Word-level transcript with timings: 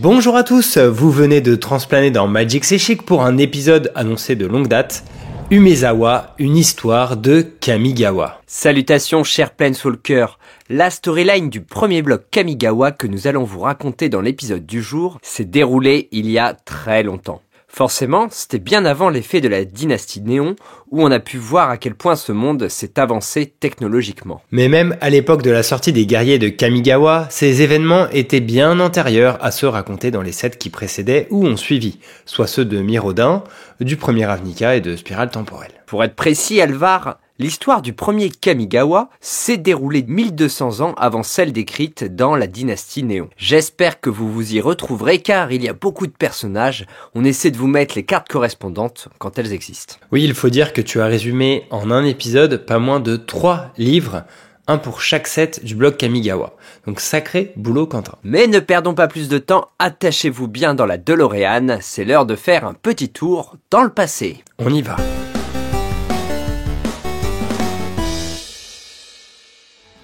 Bonjour 0.00 0.36
à 0.36 0.44
tous, 0.44 0.78
vous 0.78 1.10
venez 1.10 1.40
de 1.40 1.56
transplaner 1.56 2.12
dans 2.12 2.28
Magic 2.28 2.64
C'est 2.64 3.02
pour 3.02 3.24
un 3.24 3.36
épisode 3.36 3.90
annoncé 3.96 4.36
de 4.36 4.46
longue 4.46 4.68
date. 4.68 5.02
Umezawa, 5.50 6.36
une 6.38 6.56
histoire 6.56 7.16
de 7.16 7.40
Kamigawa. 7.40 8.40
Salutations 8.46 9.24
chers 9.24 9.50
Planeswalkers, 9.50 10.38
la 10.68 10.90
storyline 10.90 11.50
du 11.50 11.62
premier 11.62 12.02
bloc 12.02 12.26
Kamigawa 12.30 12.92
que 12.92 13.08
nous 13.08 13.26
allons 13.26 13.42
vous 13.42 13.58
raconter 13.58 14.08
dans 14.08 14.20
l'épisode 14.20 14.64
du 14.64 14.82
jour 14.82 15.18
s'est 15.20 15.44
déroulée 15.44 16.06
il 16.12 16.30
y 16.30 16.38
a 16.38 16.54
très 16.54 17.02
longtemps. 17.02 17.42
Forcément, 17.68 18.28
c'était 18.30 18.58
bien 18.58 18.84
avant 18.84 19.10
l'effet 19.10 19.40
de 19.40 19.48
la 19.48 19.64
dynastie 19.64 20.22
Néon, 20.22 20.56
où 20.90 21.02
on 21.02 21.10
a 21.10 21.20
pu 21.20 21.36
voir 21.36 21.68
à 21.68 21.76
quel 21.76 21.94
point 21.94 22.16
ce 22.16 22.32
monde 22.32 22.68
s'est 22.68 22.98
avancé 22.98 23.52
technologiquement. 23.60 24.42
Mais 24.50 24.68
même 24.68 24.96
à 25.00 25.10
l'époque 25.10 25.42
de 25.42 25.50
la 25.50 25.62
sortie 25.62 25.92
des 25.92 26.06
guerriers 26.06 26.38
de 26.38 26.48
Kamigawa, 26.48 27.26
ces 27.30 27.62
événements 27.62 28.08
étaient 28.10 28.40
bien 28.40 28.80
antérieurs 28.80 29.38
à 29.42 29.50
ceux 29.50 29.68
racontés 29.68 30.10
dans 30.10 30.22
les 30.22 30.32
sets 30.32 30.56
qui 30.58 30.70
précédaient 30.70 31.28
ou 31.30 31.46
ont 31.46 31.56
suivi, 31.58 31.98
soit 32.24 32.46
ceux 32.46 32.64
de 32.64 32.80
Mirodin, 32.80 33.44
du 33.80 33.96
premier 33.96 34.24
Avnica 34.24 34.74
et 34.74 34.80
de 34.80 34.96
Spirale 34.96 35.30
Temporelle. 35.30 35.72
Pour 35.86 36.02
être 36.02 36.16
précis, 36.16 36.60
Alvar, 36.60 37.18
L'histoire 37.40 37.82
du 37.82 37.92
premier 37.92 38.30
Kamigawa 38.30 39.10
s'est 39.20 39.58
déroulée 39.58 40.02
1200 40.02 40.80
ans 40.80 40.94
avant 40.96 41.22
celle 41.22 41.52
décrite 41.52 42.02
dans 42.02 42.34
la 42.34 42.48
dynastie 42.48 43.04
Néon. 43.04 43.30
J'espère 43.36 44.00
que 44.00 44.10
vous 44.10 44.32
vous 44.32 44.54
y 44.54 44.60
retrouverez 44.60 45.20
car 45.20 45.52
il 45.52 45.62
y 45.62 45.68
a 45.68 45.72
beaucoup 45.72 46.08
de 46.08 46.12
personnages, 46.12 46.84
on 47.14 47.24
essaie 47.24 47.52
de 47.52 47.56
vous 47.56 47.68
mettre 47.68 47.94
les 47.94 48.04
cartes 48.04 48.26
correspondantes 48.26 49.06
quand 49.18 49.38
elles 49.38 49.52
existent. 49.52 49.94
Oui, 50.10 50.24
il 50.24 50.34
faut 50.34 50.48
dire 50.48 50.72
que 50.72 50.80
tu 50.80 51.00
as 51.00 51.06
résumé 51.06 51.66
en 51.70 51.92
un 51.92 52.04
épisode 52.04 52.66
pas 52.66 52.80
moins 52.80 52.98
de 52.98 53.14
3 53.14 53.72
livres 53.78 54.24
un 54.66 54.78
pour 54.78 55.00
chaque 55.00 55.28
set 55.28 55.64
du 55.64 55.76
blog 55.76 55.96
Kamigawa. 55.96 56.56
Donc 56.86 56.98
sacré 56.98 57.52
boulot 57.54 57.86
Quentin. 57.86 58.16
Mais 58.24 58.48
ne 58.48 58.58
perdons 58.58 58.94
pas 58.94 59.06
plus 59.06 59.28
de 59.28 59.38
temps, 59.38 59.68
attachez-vous 59.78 60.48
bien 60.48 60.74
dans 60.74 60.86
la 60.86 60.98
DeLorean, 60.98 61.78
c'est 61.80 62.04
l'heure 62.04 62.26
de 62.26 62.34
faire 62.34 62.66
un 62.66 62.74
petit 62.74 63.10
tour 63.10 63.56
dans 63.70 63.84
le 63.84 63.90
passé. 63.90 64.42
On 64.58 64.74
y 64.74 64.82
va. 64.82 64.96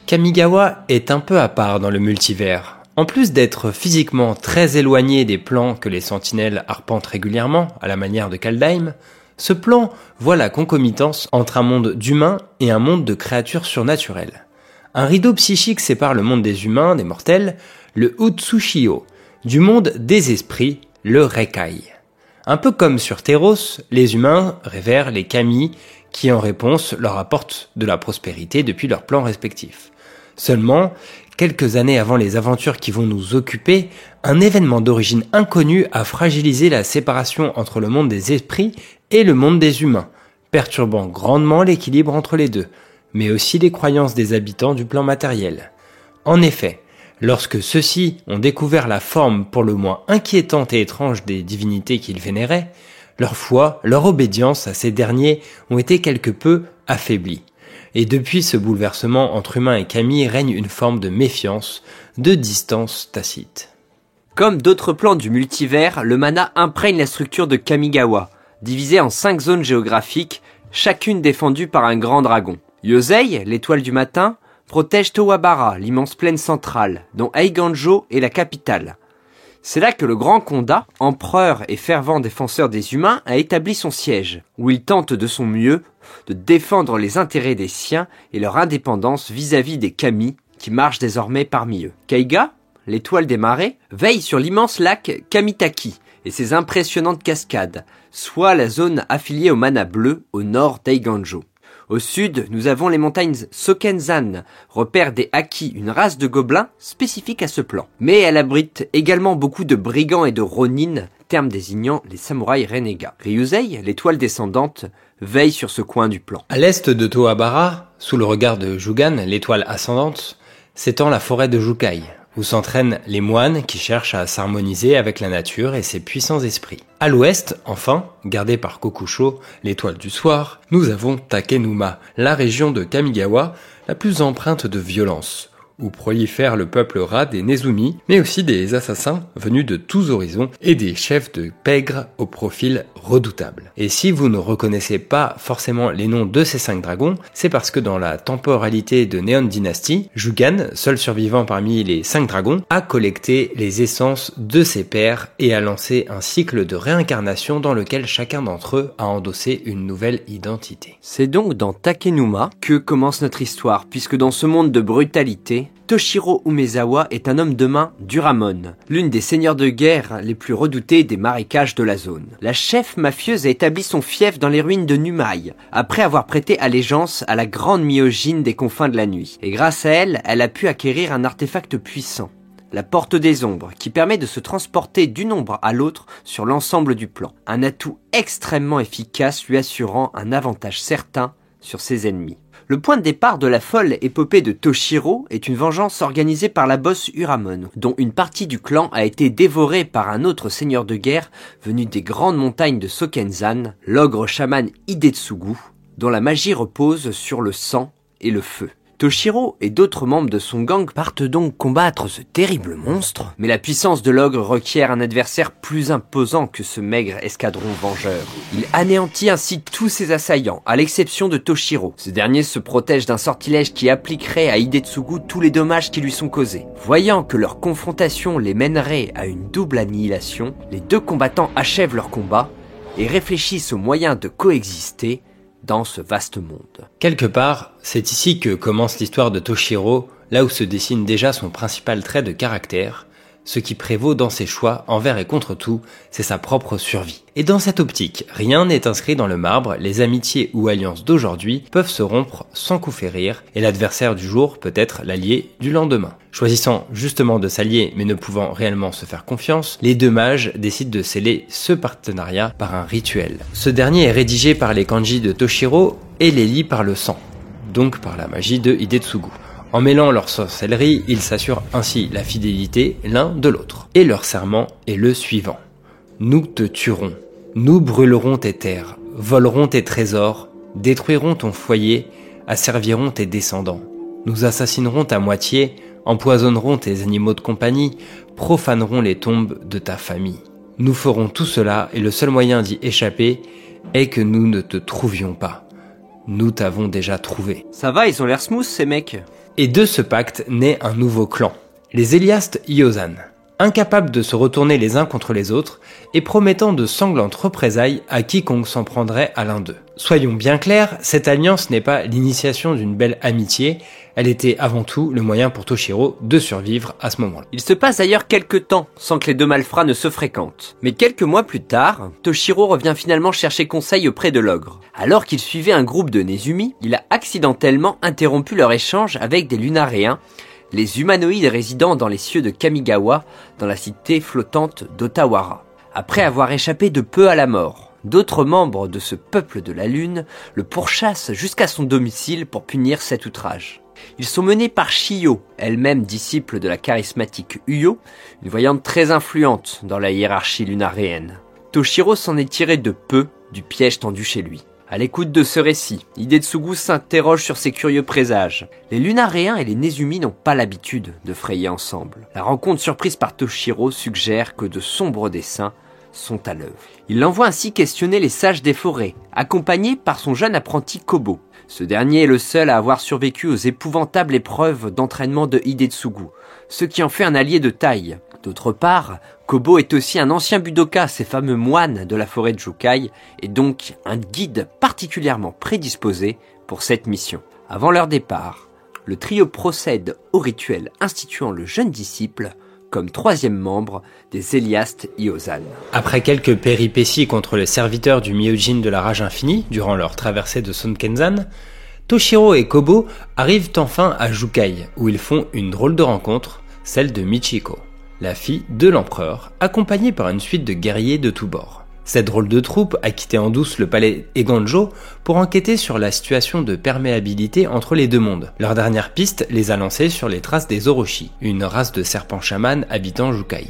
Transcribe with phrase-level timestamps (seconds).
[0.06, 2.77] Kamigawa est un peu à part dans le multivers.
[2.97, 7.96] En plus d'être physiquement très éloigné des plans que les sentinelles arpentent régulièrement, à la
[7.96, 8.92] manière de Kaldheim,
[9.38, 14.44] ce plan voit la concomitance entre un monde d'humains et un monde de créatures surnaturelles.
[14.92, 17.56] Un rideau psychique sépare le monde des humains, des mortels,
[17.94, 19.06] le Utsushio,
[19.46, 21.94] du monde des esprits, le Rekai.
[22.44, 25.72] Un peu comme sur Teros, les humains révèrent les Kami
[26.12, 29.91] qui en réponse leur apportent de la prospérité depuis leurs plans respectifs.
[30.36, 30.92] Seulement,
[31.36, 33.88] quelques années avant les aventures qui vont nous occuper,
[34.22, 38.72] un événement d'origine inconnue a fragilisé la séparation entre le monde des esprits
[39.10, 40.08] et le monde des humains,
[40.50, 42.66] perturbant grandement l'équilibre entre les deux,
[43.12, 45.70] mais aussi les croyances des habitants du plan matériel.
[46.24, 46.80] En effet,
[47.20, 52.20] lorsque ceux-ci ont découvert la forme pour le moins inquiétante et étrange des divinités qu'ils
[52.20, 52.73] vénéraient,
[53.18, 55.40] leur foi, leur obédience à ces derniers
[55.70, 57.42] ont été quelque peu affaiblies
[57.94, 61.82] et depuis ce bouleversement entre humains et Camille règne une forme de méfiance,
[62.18, 63.70] de distance tacite.
[64.34, 68.30] Comme d'autres plans du multivers, le mana imprègne la structure de Kamigawa,
[68.62, 72.58] divisée en cinq zones géographiques, chacune défendue par un grand dragon.
[72.82, 78.96] Yosei, l'étoile du matin, protège Towabara, l'immense plaine centrale, dont Eiganjo est la capitale.
[79.67, 83.91] C'est là que le grand Konda, empereur et fervent défenseur des humains, a établi son
[83.91, 85.83] siège, où il tente de son mieux
[86.27, 91.47] de défendre les intérêts des siens et leur indépendance vis-à-vis des Kami qui marchent désormais
[91.47, 91.92] parmi eux.
[92.08, 92.53] Kaiga,
[92.86, 99.07] l'étoile des marais, veille sur l'immense lac Kamitaki et ses impressionnantes cascades, soit la zone
[99.08, 101.42] affiliée au mana bleu au nord d'Eiganjo.
[101.90, 107.42] Au sud, nous avons les montagnes Sokenzan, repère des Haki, une race de gobelins spécifique
[107.42, 107.89] à ce plan.
[108.00, 113.14] Mais elle abrite également beaucoup de brigands et de ronin, terme désignant les samouraïs renégats.
[113.20, 114.86] Ryusei, l'étoile descendante,
[115.20, 116.42] veille sur ce coin du plan.
[116.48, 120.39] À l'est de Tohabara, sous le regard de Jugan, l'étoile ascendante,
[120.74, 122.02] s'étend la forêt de Jukai,
[122.36, 126.83] où s'entraînent les moines qui cherchent à s'harmoniser avec la nature et ses puissants esprits.
[127.00, 132.84] À l'ouest, enfin, gardé par Kokusho, l'étoile du soir, nous avons Takenuma, la région de
[132.84, 133.55] Kamigawa
[133.88, 138.75] la plus empreinte de violence, où prolifère le peuple rat des Nezumi, mais aussi des
[138.75, 143.73] assassins venus de tous horizons et des chefs de pègres au profil redoutable.
[143.76, 147.70] Et si vous ne reconnaissez pas forcément les noms de ces cinq dragons, c'est parce
[147.70, 152.81] que dans la temporalité de Neon Dynasty, Jugan, seul survivant parmi les cinq dragons, a
[152.81, 158.06] collecté les essences de ses pères et a lancé un cycle de réincarnation dans lequel
[158.06, 160.97] chacun d'entre eux a endossé une nouvelle identité.
[161.00, 166.40] C'est donc dans Takenuma que commence notre histoire, puisque dans ce monde de brutalité, Toshiro
[166.46, 171.05] Umezawa est un homme de main d'Uramon, l'une des seigneurs de guerre les plus redoutés
[171.05, 172.28] des marécages de la zone.
[172.40, 176.58] La chef mafieuse a établi son fief dans les ruines de Numai, après avoir prêté
[176.58, 179.37] allégeance à la grande myogine des confins de la nuit.
[179.43, 182.31] Et grâce à elle, elle a pu acquérir un artefact puissant,
[182.73, 186.94] la porte des ombres, qui permet de se transporter d'une ombre à l'autre sur l'ensemble
[186.94, 187.35] du plan.
[187.47, 192.38] Un atout extrêmement efficace lui assurant un avantage certain sur ses ennemis.
[192.66, 196.66] Le point de départ de la folle épopée de Toshiro est une vengeance organisée par
[196.66, 200.87] la bosse Uramon, dont une partie du clan a été dévorée par un autre seigneur
[200.87, 201.31] de guerre
[201.62, 205.58] venu des grandes montagnes de Sokenzan, l'ogre chaman Hidetsugu,
[205.99, 208.70] dont la magie repose sur le sang et le feu.
[208.99, 213.58] Toshiro et d'autres membres de son gang partent donc combattre ce terrible monstre, mais la
[213.58, 218.23] puissance de l'ogre requiert un adversaire plus imposant que ce maigre escadron vengeur.
[218.55, 221.93] Il anéantit ainsi tous ses assaillants, à l'exception de Toshiro.
[221.96, 226.12] Ce dernier se protège d'un sortilège qui appliquerait à Hidetsugu tous les dommages qui lui
[226.12, 226.67] sont causés.
[226.85, 232.11] Voyant que leur confrontation les mènerait à une double annihilation, les deux combattants achèvent leur
[232.11, 232.49] combat
[232.97, 235.23] et réfléchissent aux moyens de coexister
[235.64, 236.88] dans ce vaste monde.
[236.99, 241.50] Quelque part, c'est ici que commence l'histoire de Toshiro, là où se dessine déjà son
[241.50, 243.06] principal trait de caractère,
[243.44, 245.81] ce qui prévaut dans ses choix envers et contre tout,
[246.11, 247.23] c'est sa propre survie.
[247.37, 251.64] Et dans cette optique, rien n'est inscrit dans le marbre, les amitiés ou alliances d'aujourd'hui
[251.70, 256.14] peuvent se rompre sans coup férir, et l'adversaire du jour peut être l'allié du lendemain.
[256.32, 260.90] Choisissant justement de s'allier mais ne pouvant réellement se faire confiance, les deux mages décident
[260.90, 263.38] de sceller ce partenariat par un rituel.
[263.52, 267.19] Ce dernier est rédigé par les kanji de Toshiro et les lit par le sang,
[267.73, 269.31] donc par la magie de Hidetsugu.
[269.75, 273.88] En mêlant leur sorcellerie, ils s'assurent ainsi la fidélité l'un de l'autre.
[273.97, 275.59] Et leur serment est le suivant.
[276.21, 277.15] Nous te tuerons,
[277.56, 282.06] nous brûlerons tes terres, volerons tes trésors, détruirons ton foyer,
[282.47, 283.81] asservirons tes descendants.
[284.26, 285.75] Nous assassinerons ta moitié,
[286.05, 287.99] empoisonnerons tes animaux de compagnie,
[288.37, 290.38] profanerons les tombes de ta famille.
[290.79, 293.43] Nous ferons tout cela et le seul moyen d'y échapper
[293.93, 295.67] est que nous ne te trouvions pas.
[296.29, 297.67] Nous t'avons déjà trouvé.
[297.73, 299.19] Ça va, ils ont l'air smooth ces mecs.
[299.56, 301.53] Et de ce pacte naît un nouveau clan,
[301.93, 303.12] les Eliastes Iozan.
[303.61, 305.79] Incapables de se retourner les uns contre les autres
[306.12, 309.77] et promettant de sanglantes représailles à quiconque s'en prendrait à l'un d'eux.
[309.95, 313.79] Soyons bien clairs, cette alliance n'est pas l'initiation d'une belle amitié,
[314.16, 317.46] elle était avant tout le moyen pour Toshiro de survivre à ce moment-là.
[317.52, 320.76] Il se passe d'ailleurs quelques temps sans que les deux malfrats ne se fréquentent.
[320.82, 324.81] Mais quelques mois plus tard, Toshiro revient finalement chercher conseil auprès de l'ogre.
[324.94, 329.56] Alors qu'il suivait un groupe de Nezumi, il a accidentellement interrompu leur échange avec des
[329.56, 330.20] lunaréens,
[330.72, 333.25] les humanoïdes résidant dans les cieux de Kamigawa,
[333.58, 335.64] dans la cité flottante d'Otawara.
[335.94, 339.87] Après avoir échappé de peu à la mort, d'autres membres de ce peuple de la
[339.87, 340.25] Lune
[340.55, 343.84] le pourchassent jusqu'à son domicile pour punir cet outrage.
[344.19, 347.99] Ils sont menés par Shio, elle-même disciple de la charismatique Uyo,
[348.43, 351.38] une voyante très influente dans la hiérarchie lunaréenne.
[351.73, 354.64] Toshiro s'en est tiré de peu du piège tendu chez lui.
[354.88, 358.69] À l'écoute de ce récit, Hidetsugu s'interroge sur ses curieux présages.
[358.91, 362.29] Les lunaréens et les Nezumi n'ont pas l'habitude de frayer ensemble.
[362.35, 365.73] La rencontre surprise par Toshiro suggère que de sombres dessins
[366.12, 366.79] sont à l'œuvre.
[367.08, 371.40] Il l'envoie ainsi questionner les sages des forêts, accompagné par son jeune apprenti Kobo.
[371.66, 376.25] Ce dernier est le seul à avoir survécu aux épouvantables épreuves d'entraînement de Hidetsugu,
[376.69, 378.19] ce qui en fait un allié de taille.
[378.43, 382.58] D'autre part, Kobo est aussi un ancien budoka, ces fameux moines de la forêt de
[382.58, 387.43] Jukai, et donc un guide particulièrement prédisposé pour cette mission.
[387.69, 388.69] Avant leur départ,
[389.06, 392.55] le trio procède au rituel instituant le jeune disciple
[392.94, 395.62] comme troisième membre des Eliastes Iozan.
[395.93, 400.62] Après quelques péripéties contre les serviteurs du Myojin de la Rage Infinie durant leur traversée
[400.62, 401.46] de Sonkenzan,
[402.06, 407.12] Toshiro et Kobo arrivent enfin à Jukai, où ils font une drôle de rencontre, celle
[407.12, 407.81] de Michiko,
[408.20, 411.84] la fille de l'empereur, accompagnée par une suite de guerriers de tous bords.
[412.05, 414.93] Cette drôle de troupe a quitté en douce le palais Eganjo
[415.25, 418.53] pour enquêter sur la situation de perméabilité entre les deux mondes.
[418.59, 422.41] Leur dernière piste les a lancés sur les traces des Orochi, une race de serpents
[422.41, 423.69] chamans habitant Jukai.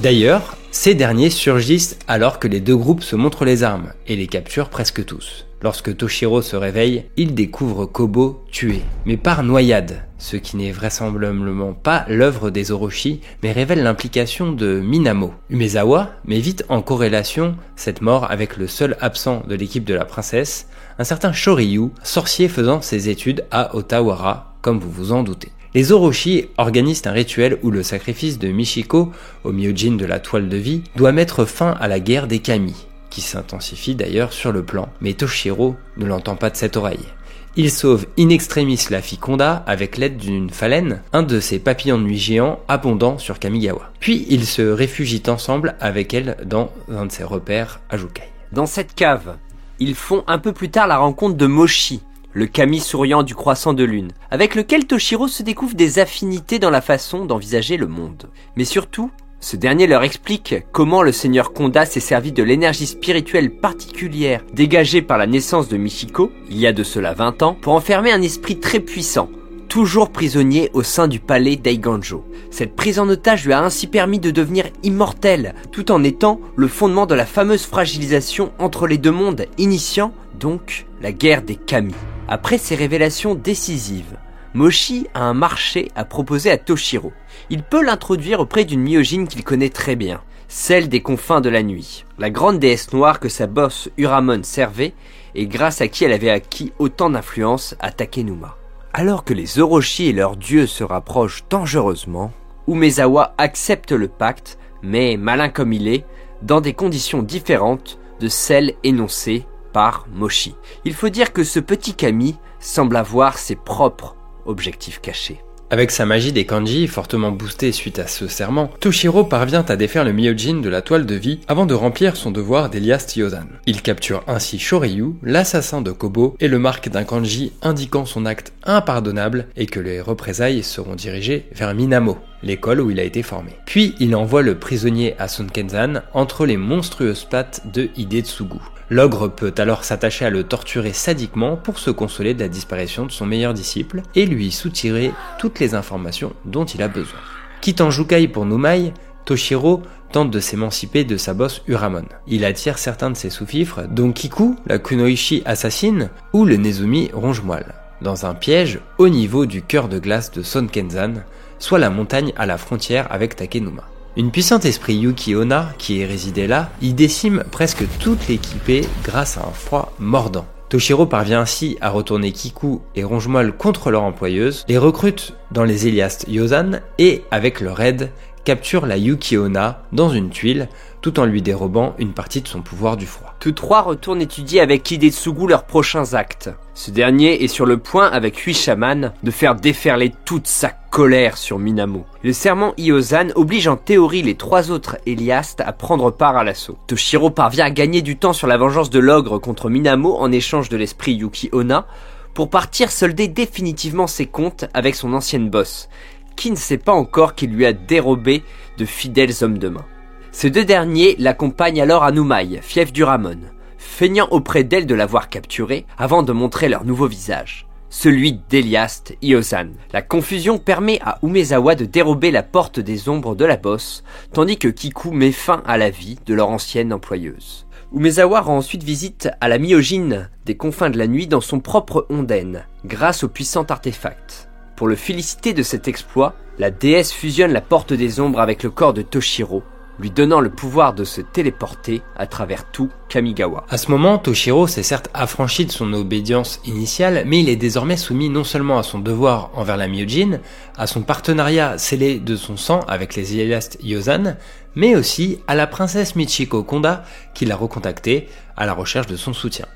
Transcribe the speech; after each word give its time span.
D'ailleurs, 0.00 0.56
ces 0.70 0.94
derniers 0.94 1.30
surgissent 1.30 1.98
alors 2.06 2.38
que 2.38 2.48
les 2.48 2.60
deux 2.60 2.76
groupes 2.76 3.02
se 3.02 3.16
montrent 3.16 3.44
les 3.44 3.64
armes 3.64 3.92
et 4.06 4.16
les 4.16 4.28
capturent 4.28 4.70
presque 4.70 5.04
tous. 5.04 5.47
Lorsque 5.60 5.96
Toshiro 5.96 6.40
se 6.40 6.54
réveille, 6.54 7.06
il 7.16 7.34
découvre 7.34 7.84
Kobo 7.84 8.44
tué, 8.52 8.82
mais 9.06 9.16
par 9.16 9.42
noyade, 9.42 10.04
ce 10.16 10.36
qui 10.36 10.56
n'est 10.56 10.70
vraisemblablement 10.70 11.72
pas 11.72 12.04
l'œuvre 12.08 12.50
des 12.50 12.70
Orochi, 12.70 13.20
mais 13.42 13.50
révèle 13.50 13.82
l'implication 13.82 14.52
de 14.52 14.78
Minamo. 14.78 15.34
Umezawa 15.50 16.10
met 16.24 16.38
vite 16.38 16.64
en 16.68 16.80
corrélation 16.80 17.56
cette 17.74 18.02
mort 18.02 18.30
avec 18.30 18.56
le 18.56 18.68
seul 18.68 18.96
absent 19.00 19.42
de 19.48 19.56
l'équipe 19.56 19.84
de 19.84 19.94
la 19.94 20.04
princesse, 20.04 20.68
un 21.00 21.04
certain 21.04 21.32
Shoryu, 21.32 21.90
sorcier 22.04 22.48
faisant 22.48 22.80
ses 22.80 23.08
études 23.08 23.44
à 23.50 23.74
Otawara, 23.74 24.54
comme 24.62 24.78
vous 24.78 24.90
vous 24.90 25.10
en 25.10 25.24
doutez. 25.24 25.50
Les 25.74 25.92
Orochi 25.92 26.46
organisent 26.56 27.06
un 27.06 27.12
rituel 27.12 27.58
où 27.62 27.70
le 27.70 27.82
sacrifice 27.82 28.38
de 28.38 28.48
Michiko, 28.48 29.12
au 29.44 29.52
Myojin 29.52 29.96
de 29.96 30.06
la 30.06 30.18
toile 30.18 30.48
de 30.48 30.56
vie, 30.56 30.82
doit 30.96 31.12
mettre 31.12 31.44
fin 31.44 31.72
à 31.80 31.88
la 31.88 32.00
guerre 32.00 32.26
des 32.26 32.38
Kami, 32.38 32.86
qui 33.10 33.20
s'intensifie 33.20 33.94
d'ailleurs 33.94 34.32
sur 34.32 34.52
le 34.52 34.64
plan, 34.64 34.88
mais 35.00 35.14
Toshiro 35.14 35.76
ne 35.96 36.06
l'entend 36.06 36.36
pas 36.36 36.50
de 36.50 36.56
cette 36.56 36.76
oreille. 36.76 37.06
Il 37.56 37.72
sauve 37.72 38.06
in 38.18 38.28
extremis 38.28 38.86
la 38.90 39.02
fille 39.02 39.18
Konda 39.18 39.64
avec 39.66 39.96
l'aide 39.96 40.16
d'une 40.16 40.50
phalène, 40.50 41.02
un 41.12 41.24
de 41.24 41.40
ces 41.40 41.58
papillons 41.58 42.00
de 42.00 42.08
géants 42.08 42.60
abondants 42.68 43.18
sur 43.18 43.40
Kamigawa. 43.40 43.90
Puis 43.98 44.26
ils 44.28 44.46
se 44.46 44.62
réfugient 44.62 45.24
ensemble 45.26 45.74
avec 45.80 46.14
elle 46.14 46.36
dans 46.44 46.70
un 46.88 47.06
de 47.06 47.12
ses 47.12 47.24
repères 47.24 47.80
à 47.90 47.96
Jukai. 47.96 48.28
Dans 48.52 48.66
cette 48.66 48.94
cave, 48.94 49.38
ils 49.80 49.94
font 49.94 50.22
un 50.28 50.38
peu 50.38 50.52
plus 50.52 50.70
tard 50.70 50.86
la 50.86 50.98
rencontre 50.98 51.36
de 51.36 51.46
Moshi, 51.46 52.00
le 52.32 52.46
Kami 52.46 52.78
souriant 52.78 53.24
du 53.24 53.34
croissant 53.34 53.74
de 53.74 53.84
lune, 53.84 54.12
avec 54.30 54.54
lequel 54.54 54.86
Toshiro 54.86 55.26
se 55.26 55.42
découvre 55.42 55.74
des 55.74 55.98
affinités 55.98 56.60
dans 56.60 56.70
la 56.70 56.80
façon 56.80 57.24
d'envisager 57.24 57.76
le 57.76 57.88
monde. 57.88 58.28
Mais 58.56 58.64
surtout, 58.64 59.10
ce 59.40 59.56
dernier 59.56 59.86
leur 59.86 60.02
explique 60.02 60.56
comment 60.72 61.02
le 61.02 61.12
seigneur 61.12 61.52
Konda 61.52 61.86
s'est 61.86 62.00
servi 62.00 62.32
de 62.32 62.42
l'énergie 62.42 62.86
spirituelle 62.86 63.52
particulière 63.52 64.44
dégagée 64.52 65.00
par 65.00 65.16
la 65.16 65.26
naissance 65.28 65.68
de 65.68 65.76
Michiko, 65.76 66.32
il 66.50 66.58
y 66.58 66.66
a 66.66 66.72
de 66.72 66.82
cela 66.82 67.14
20 67.14 67.42
ans, 67.42 67.54
pour 67.54 67.74
enfermer 67.74 68.10
un 68.10 68.20
esprit 68.20 68.58
très 68.58 68.80
puissant, 68.80 69.30
toujours 69.68 70.10
prisonnier 70.10 70.70
au 70.72 70.82
sein 70.82 71.06
du 71.06 71.20
palais 71.20 71.54
d'Aiganjo. 71.54 72.24
Cette 72.50 72.74
prise 72.74 72.98
en 72.98 73.08
otage 73.08 73.44
lui 73.44 73.52
a 73.52 73.62
ainsi 73.62 73.86
permis 73.86 74.18
de 74.18 74.32
devenir 74.32 74.64
immortel, 74.82 75.54
tout 75.70 75.92
en 75.92 76.02
étant 76.02 76.40
le 76.56 76.66
fondement 76.66 77.06
de 77.06 77.14
la 77.14 77.26
fameuse 77.26 77.64
fragilisation 77.64 78.50
entre 78.58 78.88
les 78.88 78.98
deux 78.98 79.12
mondes, 79.12 79.46
initiant 79.56 80.12
donc 80.40 80.86
la 81.00 81.12
guerre 81.12 81.42
des 81.42 81.56
Kami. 81.56 81.94
Après 82.26 82.58
ces 82.58 82.74
révélations 82.74 83.34
décisives, 83.34 84.16
Moshi 84.54 85.06
a 85.14 85.24
un 85.24 85.34
marché 85.34 85.90
à 85.94 86.04
proposer 86.04 86.50
à 86.50 86.56
Toshiro. 86.56 87.12
Il 87.50 87.62
peut 87.62 87.84
l'introduire 87.84 88.40
auprès 88.40 88.64
d'une 88.64 88.80
myogine 88.80 89.28
qu'il 89.28 89.44
connaît 89.44 89.68
très 89.68 89.94
bien, 89.94 90.22
celle 90.48 90.88
des 90.88 91.02
confins 91.02 91.42
de 91.42 91.50
la 91.50 91.62
nuit, 91.62 92.06
la 92.18 92.30
grande 92.30 92.58
déesse 92.58 92.92
noire 92.94 93.20
que 93.20 93.28
sa 93.28 93.46
bosse 93.46 93.90
Uramon 93.98 94.42
servait 94.42 94.94
et 95.34 95.46
grâce 95.46 95.82
à 95.82 95.88
qui 95.88 96.04
elle 96.04 96.12
avait 96.12 96.30
acquis 96.30 96.72
autant 96.78 97.10
d'influence 97.10 97.74
à 97.80 97.92
Takenuma. 97.92 98.56
Alors 98.94 99.24
que 99.24 99.34
les 99.34 99.60
Orochi 99.60 100.06
et 100.06 100.12
leurs 100.14 100.36
dieux 100.36 100.66
se 100.66 100.82
rapprochent 100.82 101.44
dangereusement, 101.50 102.32
Umezawa 102.66 103.34
accepte 103.36 103.92
le 103.92 104.08
pacte, 104.08 104.58
mais 104.82 105.18
malin 105.18 105.50
comme 105.50 105.74
il 105.74 105.86
est, 105.88 106.06
dans 106.40 106.62
des 106.62 106.72
conditions 106.72 107.22
différentes 107.22 107.98
de 108.20 108.28
celles 108.28 108.74
énoncées 108.84 109.46
par 109.72 110.06
Moshi. 110.12 110.54
Il 110.84 110.94
faut 110.94 111.10
dire 111.10 111.32
que 111.34 111.44
ce 111.44 111.60
petit 111.60 111.94
Kami 111.94 112.36
semble 112.58 112.96
avoir 112.96 113.38
ses 113.38 113.56
propres 113.56 114.16
objectifs 114.48 115.00
cachés. 115.00 115.38
Avec 115.70 115.90
sa 115.90 116.06
magie 116.06 116.32
des 116.32 116.46
kanji 116.46 116.86
fortement 116.86 117.30
boostée 117.30 117.72
suite 117.72 117.98
à 117.98 118.06
ce 118.06 118.26
serment, 118.26 118.70
Toshiro 118.80 119.24
parvient 119.24 119.66
à 119.68 119.76
défaire 119.76 120.02
le 120.02 120.14
Myojin 120.14 120.62
de 120.62 120.68
la 120.70 120.80
toile 120.80 121.04
de 121.04 121.14
vie 121.14 121.40
avant 121.46 121.66
de 121.66 121.74
remplir 121.74 122.16
son 122.16 122.30
devoir 122.30 122.70
d'Elias 122.70 123.04
Tiyozan. 123.06 123.44
Il 123.66 123.82
capture 123.82 124.24
ainsi 124.26 124.58
Shoryu, 124.58 125.16
l'assassin 125.22 125.82
de 125.82 125.92
Kobo, 125.92 126.36
et 126.40 126.48
le 126.48 126.58
marque 126.58 126.88
d'un 126.88 127.04
kanji 127.04 127.52
indiquant 127.60 128.06
son 128.06 128.24
acte 128.24 128.54
impardonnable 128.64 129.48
et 129.56 129.66
que 129.66 129.78
les 129.78 130.00
représailles 130.00 130.62
seront 130.62 130.94
dirigées 130.94 131.44
vers 131.52 131.74
Minamo, 131.74 132.16
l'école 132.42 132.80
où 132.80 132.90
il 132.90 133.00
a 133.00 133.04
été 133.04 133.22
formé. 133.22 133.52
Puis 133.66 133.94
il 133.98 134.14
envoie 134.14 134.42
le 134.42 134.58
prisonnier 134.58 135.14
à 135.18 135.28
Sonkenzan 135.28 136.02
entre 136.12 136.46
les 136.46 136.56
monstrueuses 136.56 137.24
pattes 137.24 137.62
de 137.72 137.90
Hidetsugu. 137.96 138.58
L'ogre 138.90 139.28
peut 139.28 139.54
alors 139.58 139.84
s'attacher 139.84 140.24
à 140.24 140.30
le 140.30 140.44
torturer 140.44 140.94
sadiquement 140.94 141.56
pour 141.56 141.78
se 141.78 141.90
consoler 141.90 142.32
de 142.32 142.40
la 142.40 142.48
disparition 142.48 143.04
de 143.04 143.12
son 143.12 143.26
meilleur 143.26 143.52
disciple 143.52 144.02
et 144.14 144.24
lui 144.24 144.50
soutirer 144.50 145.12
toutes 145.38 145.60
les 145.60 145.74
informations 145.74 146.32
dont 146.46 146.64
il 146.64 146.82
a 146.82 146.88
besoin. 146.88 147.18
Quittant 147.60 147.90
Jukai 147.90 148.28
pour 148.28 148.46
Numai, 148.46 148.94
Toshiro 149.26 149.82
tente 150.12 150.30
de 150.30 150.40
s'émanciper 150.40 151.04
de 151.04 151.18
sa 151.18 151.34
bosse 151.34 151.62
Uramon. 151.68 152.06
Il 152.26 152.46
attire 152.46 152.78
certains 152.78 153.10
de 153.10 153.16
ses 153.16 153.28
sous-fifres, 153.28 153.82
dont 153.90 154.12
Kiku, 154.12 154.56
la 154.66 154.78
Kunoichi 154.78 155.42
assassine, 155.44 156.08
ou 156.32 156.46
le 156.46 156.56
Nezumi 156.56 157.10
ronge-moelle, 157.12 157.74
dans 158.00 158.24
un 158.24 158.34
piège 158.34 158.80
au 158.96 159.10
niveau 159.10 159.44
du 159.44 159.60
cœur 159.60 159.88
de 159.88 159.98
glace 159.98 160.32
de 160.32 160.42
Sonkenzan, 160.42 161.14
soit 161.58 161.78
la 161.78 161.90
montagne 161.90 162.32
à 162.36 162.46
la 162.46 162.58
frontière 162.58 163.06
avec 163.10 163.36
Takenuma. 163.36 163.84
Une 164.16 164.30
puissante 164.30 164.64
esprit 164.64 164.94
Yuki 164.94 165.36
Onna, 165.36 165.72
qui 165.78 166.00
est 166.00 166.06
résidé 166.06 166.46
là, 166.46 166.70
y 166.82 166.92
décime 166.92 167.44
presque 167.50 167.84
toute 168.00 168.26
l'équipée 168.28 168.82
grâce 169.04 169.38
à 169.38 169.42
un 169.42 169.52
froid 169.52 169.92
mordant. 169.98 170.46
Toshiro 170.68 171.06
parvient 171.06 171.40
ainsi 171.40 171.78
à 171.80 171.88
retourner 171.88 172.32
Kiku 172.32 172.80
et 172.94 173.02
Rongemolle 173.02 173.56
contre 173.56 173.90
leur 173.90 174.02
employeuse, 174.02 174.64
les 174.68 174.76
recrute 174.76 175.34
dans 175.50 175.64
les 175.64 175.86
Eliast 175.86 176.26
Yozan 176.28 176.80
et, 176.98 177.24
avec 177.30 177.60
leur 177.60 177.80
aide, 177.80 178.10
capture 178.48 178.86
la 178.86 178.96
Yuki 178.96 179.36
Onna 179.36 179.82
dans 179.92 180.08
une 180.08 180.30
tuile 180.30 180.70
tout 181.02 181.20
en 181.20 181.26
lui 181.26 181.42
dérobant 181.42 181.94
une 181.98 182.14
partie 182.14 182.40
de 182.40 182.48
son 182.48 182.62
pouvoir 182.62 182.96
du 182.96 183.04
froid. 183.04 183.34
Tous 183.40 183.52
trois 183.52 183.82
retournent 183.82 184.22
étudier 184.22 184.62
avec 184.62 184.90
Hidetsugu 184.90 185.46
leurs 185.46 185.66
prochains 185.66 186.14
actes. 186.14 186.48
Ce 186.72 186.90
dernier 186.90 187.44
est 187.44 187.48
sur 187.48 187.66
le 187.66 187.76
point, 187.76 188.06
avec 188.06 188.38
huit 188.38 188.54
chamans, 188.54 189.12
de 189.22 189.30
faire 189.30 189.54
déferler 189.54 190.14
toute 190.24 190.46
sa 190.46 190.70
colère 190.70 191.36
sur 191.36 191.58
Minamo. 191.58 192.06
Le 192.24 192.32
serment 192.32 192.72
Iozan 192.78 193.26
oblige 193.34 193.68
en 193.68 193.76
théorie 193.76 194.22
les 194.22 194.36
trois 194.36 194.70
autres 194.70 194.96
Eliastes 195.04 195.60
à 195.60 195.74
prendre 195.74 196.10
part 196.10 196.38
à 196.38 196.42
l'assaut. 196.42 196.78
Toshiro 196.86 197.28
parvient 197.28 197.66
à 197.66 197.70
gagner 197.70 198.00
du 198.00 198.16
temps 198.16 198.32
sur 198.32 198.46
la 198.46 198.56
vengeance 198.56 198.88
de 198.88 198.98
l'ogre 198.98 199.38
contre 199.38 199.68
Minamo 199.68 200.16
en 200.16 200.32
échange 200.32 200.70
de 200.70 200.78
l'esprit 200.78 201.12
Yuki 201.12 201.50
Onna, 201.52 201.86
pour 202.32 202.50
partir 202.50 202.92
solder 202.92 203.26
définitivement 203.26 204.06
ses 204.06 204.26
comptes 204.26 204.66
avec 204.72 204.94
son 204.94 205.12
ancienne 205.12 205.50
boss, 205.50 205.88
qui 206.38 206.50
ne 206.52 206.56
sait 206.56 206.78
pas 206.78 206.92
encore 206.92 207.34
qu'il 207.34 207.50
lui 207.50 207.66
a 207.66 207.72
dérobé 207.72 208.44
de 208.78 208.84
fidèles 208.84 209.32
hommes 209.42 209.58
de 209.58 209.68
main. 209.68 209.84
Ces 210.30 210.50
deux 210.50 210.64
derniers 210.64 211.16
l'accompagnent 211.18 211.82
alors 211.82 212.04
à 212.04 212.12
Numai, 212.12 212.60
fief 212.62 212.92
du 212.92 213.02
Ramon, 213.02 213.40
feignant 213.76 214.28
auprès 214.30 214.62
d'elle 214.62 214.86
de 214.86 214.94
l'avoir 214.94 215.30
capturé 215.30 215.84
avant 215.98 216.22
de 216.22 216.32
montrer 216.32 216.68
leur 216.68 216.84
nouveau 216.84 217.08
visage, 217.08 217.66
celui 217.90 218.40
d'Eliast 218.48 219.16
Iozan. 219.20 219.70
La 219.92 220.00
confusion 220.00 220.58
permet 220.58 221.00
à 221.02 221.18
Umezawa 221.24 221.74
de 221.74 221.86
dérober 221.86 222.30
la 222.30 222.44
porte 222.44 222.78
des 222.78 223.08
ombres 223.08 223.34
de 223.34 223.44
la 223.44 223.56
bosse, 223.56 224.04
tandis 224.32 224.58
que 224.58 224.68
Kiku 224.68 225.10
met 225.10 225.32
fin 225.32 225.64
à 225.66 225.76
la 225.76 225.90
vie 225.90 226.20
de 226.24 226.34
leur 226.34 226.50
ancienne 226.50 226.92
employeuse. 226.92 227.66
Umezawa 227.92 228.42
rend 228.42 228.58
ensuite 228.58 228.84
visite 228.84 229.28
à 229.40 229.48
la 229.48 229.58
myogine 229.58 230.30
des 230.46 230.56
confins 230.56 230.90
de 230.90 230.98
la 230.98 231.08
nuit 231.08 231.26
dans 231.26 231.40
son 231.40 231.58
propre 231.58 232.06
Onden, 232.10 232.64
grâce 232.84 233.24
au 233.24 233.28
puissant 233.28 233.64
artefact. 233.64 234.47
Pour 234.78 234.86
le 234.86 234.94
féliciter 234.94 235.54
de 235.54 235.64
cet 235.64 235.88
exploit, 235.88 236.36
la 236.60 236.70
déesse 236.70 237.10
fusionne 237.10 237.52
la 237.52 237.60
porte 237.60 237.92
des 237.92 238.20
ombres 238.20 238.38
avec 238.38 238.62
le 238.62 238.70
corps 238.70 238.94
de 238.94 239.02
Toshiro, 239.02 239.64
lui 239.98 240.08
donnant 240.08 240.38
le 240.38 240.50
pouvoir 240.50 240.94
de 240.94 241.02
se 241.02 241.20
téléporter 241.20 242.00
à 242.16 242.28
travers 242.28 242.70
tout 242.70 242.88
Kamigawa. 243.08 243.66
À 243.70 243.76
ce 243.76 243.90
moment, 243.90 244.18
Toshiro 244.18 244.68
s'est 244.68 244.84
certes 244.84 245.10
affranchi 245.14 245.66
de 245.66 245.72
son 245.72 245.92
obédience 245.94 246.60
initiale, 246.64 247.24
mais 247.26 247.40
il 247.40 247.48
est 247.48 247.56
désormais 247.56 247.96
soumis 247.96 248.28
non 248.28 248.44
seulement 248.44 248.78
à 248.78 248.84
son 248.84 249.00
devoir 249.00 249.50
envers 249.54 249.76
la 249.76 249.88
Myojin, 249.88 250.38
à 250.76 250.86
son 250.86 251.02
partenariat 251.02 251.76
scellé 251.76 252.20
de 252.20 252.36
son 252.36 252.56
sang 252.56 252.78
avec 252.86 253.16
les 253.16 253.36
Eliast 253.36 253.78
Yozan, 253.82 254.36
mais 254.76 254.94
aussi 254.94 255.40
à 255.48 255.56
la 255.56 255.66
princesse 255.66 256.14
Michiko 256.14 256.62
Konda 256.62 257.02
qui 257.34 257.46
l'a 257.46 257.56
recontacté 257.56 258.28
à 258.56 258.64
la 258.64 258.74
recherche 258.74 259.08
de 259.08 259.16
son 259.16 259.32
soutien. 259.32 259.66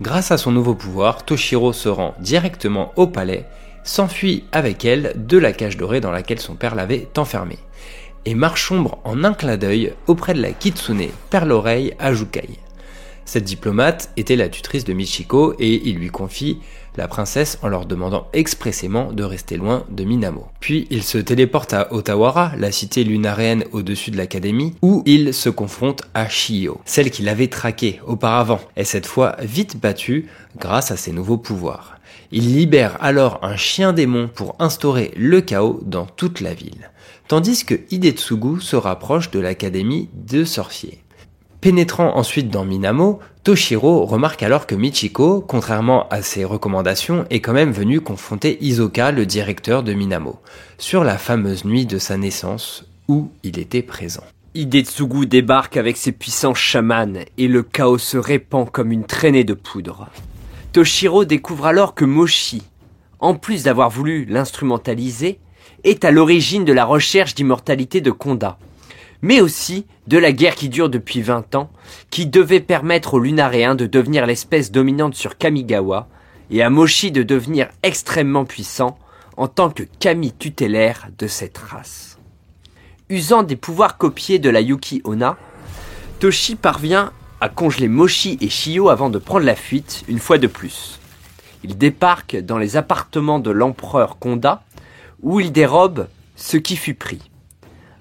Grâce 0.00 0.30
à 0.30 0.38
son 0.38 0.50
nouveau 0.50 0.74
pouvoir, 0.74 1.26
Toshiro 1.26 1.74
se 1.74 1.90
rend 1.90 2.14
directement 2.20 2.92
au 2.96 3.06
palais, 3.06 3.46
s'enfuit 3.90 4.44
avec 4.52 4.84
elle 4.84 5.14
de 5.16 5.36
la 5.36 5.52
cage 5.52 5.76
dorée 5.76 6.00
dans 6.00 6.12
laquelle 6.12 6.38
son 6.38 6.54
père 6.54 6.76
l'avait 6.76 7.08
enfermé 7.16 7.58
et 8.24 8.36
marche 8.36 8.68
sombre 8.68 8.98
en 9.02 9.24
un 9.24 9.34
clin 9.34 9.56
d'œil 9.56 9.94
auprès 10.06 10.32
de 10.32 10.40
la 10.40 10.52
Kitsune, 10.52 11.08
perd 11.28 11.48
l'oreille 11.48 11.94
à 11.98 12.14
Jukai. 12.14 12.50
Cette 13.24 13.44
diplomate 13.44 14.10
était 14.16 14.36
la 14.36 14.48
tutrice 14.48 14.84
de 14.84 14.92
Michiko 14.92 15.54
et 15.58 15.88
il 15.88 15.96
lui 15.96 16.08
confie 16.08 16.60
la 16.96 17.08
princesse 17.08 17.58
en 17.62 17.68
leur 17.68 17.86
demandant 17.86 18.28
expressément 18.32 19.12
de 19.12 19.24
rester 19.24 19.56
loin 19.56 19.84
de 19.90 20.04
Minamo. 20.04 20.46
Puis 20.60 20.86
il 20.90 21.02
se 21.02 21.18
téléporte 21.18 21.72
à 21.72 21.92
Otawara, 21.92 22.52
la 22.58 22.70
cité 22.70 23.02
lunaréenne 23.02 23.64
au-dessus 23.72 24.12
de 24.12 24.16
l'académie, 24.16 24.74
où 24.82 25.02
il 25.06 25.34
se 25.34 25.48
confronte 25.48 26.02
à 26.14 26.28
Shio, 26.28 26.80
celle 26.84 27.10
qu'il 27.10 27.28
avait 27.28 27.48
traquée 27.48 28.00
auparavant, 28.06 28.60
et 28.76 28.84
cette 28.84 29.06
fois 29.06 29.36
vite 29.40 29.80
battue 29.80 30.26
grâce 30.58 30.90
à 30.92 30.96
ses 30.96 31.12
nouveaux 31.12 31.38
pouvoirs. 31.38 31.99
Il 32.32 32.54
libère 32.54 32.96
alors 33.00 33.40
un 33.42 33.56
chien 33.56 33.92
démon 33.92 34.28
pour 34.32 34.56
instaurer 34.58 35.12
le 35.16 35.40
chaos 35.40 35.80
dans 35.84 36.06
toute 36.06 36.40
la 36.40 36.54
ville 36.54 36.90
tandis 37.30 37.64
que 37.64 37.76
Hidetsugu 37.92 38.60
se 38.60 38.74
rapproche 38.74 39.30
de 39.30 39.38
l'académie 39.38 40.08
de 40.14 40.44
sorciers. 40.44 40.98
Pénétrant 41.60 42.16
ensuite 42.16 42.50
dans 42.50 42.64
Minamo, 42.64 43.20
Toshiro 43.44 44.04
remarque 44.04 44.42
alors 44.42 44.66
que 44.66 44.74
Michiko, 44.74 45.40
contrairement 45.40 46.08
à 46.08 46.22
ses 46.22 46.44
recommandations, 46.44 47.26
est 47.30 47.38
quand 47.38 47.52
même 47.52 47.70
venue 47.70 48.00
confronter 48.00 48.58
Isoka, 48.60 49.12
le 49.12 49.26
directeur 49.26 49.84
de 49.84 49.92
Minamo, 49.92 50.40
sur 50.76 51.04
la 51.04 51.18
fameuse 51.18 51.64
nuit 51.64 51.86
de 51.86 51.98
sa 51.98 52.16
naissance 52.16 52.84
où 53.06 53.30
il 53.44 53.60
était 53.60 53.82
présent. 53.82 54.24
Hidetsugu 54.56 55.26
débarque 55.26 55.76
avec 55.76 55.98
ses 55.98 56.10
puissants 56.10 56.54
chamans 56.54 57.12
et 57.38 57.46
le 57.46 57.62
chaos 57.62 57.98
se 57.98 58.16
répand 58.16 58.68
comme 58.68 58.90
une 58.90 59.04
traînée 59.04 59.44
de 59.44 59.54
poudre. 59.54 60.08
Toshiro 60.72 61.24
découvre 61.24 61.66
alors 61.66 61.94
que 61.94 62.04
Moshi, 62.04 62.62
en 63.18 63.34
plus 63.34 63.64
d'avoir 63.64 63.90
voulu 63.90 64.24
l'instrumentaliser, 64.24 65.40
est 65.82 66.04
à 66.04 66.12
l'origine 66.12 66.64
de 66.64 66.72
la 66.72 66.84
recherche 66.84 67.34
d'immortalité 67.34 68.00
de 68.00 68.12
Konda, 68.12 68.56
mais 69.20 69.40
aussi 69.40 69.86
de 70.06 70.16
la 70.16 70.30
guerre 70.30 70.54
qui 70.54 70.68
dure 70.68 70.88
depuis 70.88 71.22
20 71.22 71.56
ans, 71.56 71.70
qui 72.10 72.26
devait 72.26 72.60
permettre 72.60 73.14
aux 73.14 73.18
Lunaréens 73.18 73.74
de 73.74 73.86
devenir 73.86 74.26
l'espèce 74.26 74.70
dominante 74.70 75.16
sur 75.16 75.38
Kamigawa, 75.38 76.08
et 76.52 76.62
à 76.62 76.70
Moshi 76.70 77.10
de 77.10 77.24
devenir 77.24 77.68
extrêmement 77.82 78.44
puissant 78.44 78.96
en 79.36 79.48
tant 79.48 79.70
que 79.70 79.82
Kami 79.98 80.32
tutélaire 80.32 81.08
de 81.18 81.26
cette 81.26 81.58
race. 81.58 82.18
Usant 83.08 83.42
des 83.42 83.56
pouvoirs 83.56 83.98
copiés 83.98 84.38
de 84.38 84.50
la 84.50 84.60
Yuki 84.60 85.00
Onna, 85.04 85.36
Toshi 86.20 86.54
parvient 86.54 87.12
à 87.40 87.48
congeler 87.48 87.88
Moshi 87.88 88.38
et 88.40 88.48
Shio 88.48 88.88
avant 88.88 89.10
de 89.10 89.18
prendre 89.18 89.46
la 89.46 89.54
fuite 89.54 90.04
une 90.08 90.18
fois 90.18 90.38
de 90.38 90.46
plus. 90.46 91.00
Il 91.64 91.76
débarque 91.76 92.36
dans 92.36 92.58
les 92.58 92.76
appartements 92.76 93.38
de 93.38 93.50
l'empereur 93.50 94.18
Konda 94.18 94.62
où 95.22 95.40
il 95.40 95.52
dérobe 95.52 96.08
ce 96.36 96.56
qui 96.56 96.76
fut 96.76 96.94
pris. 96.94 97.20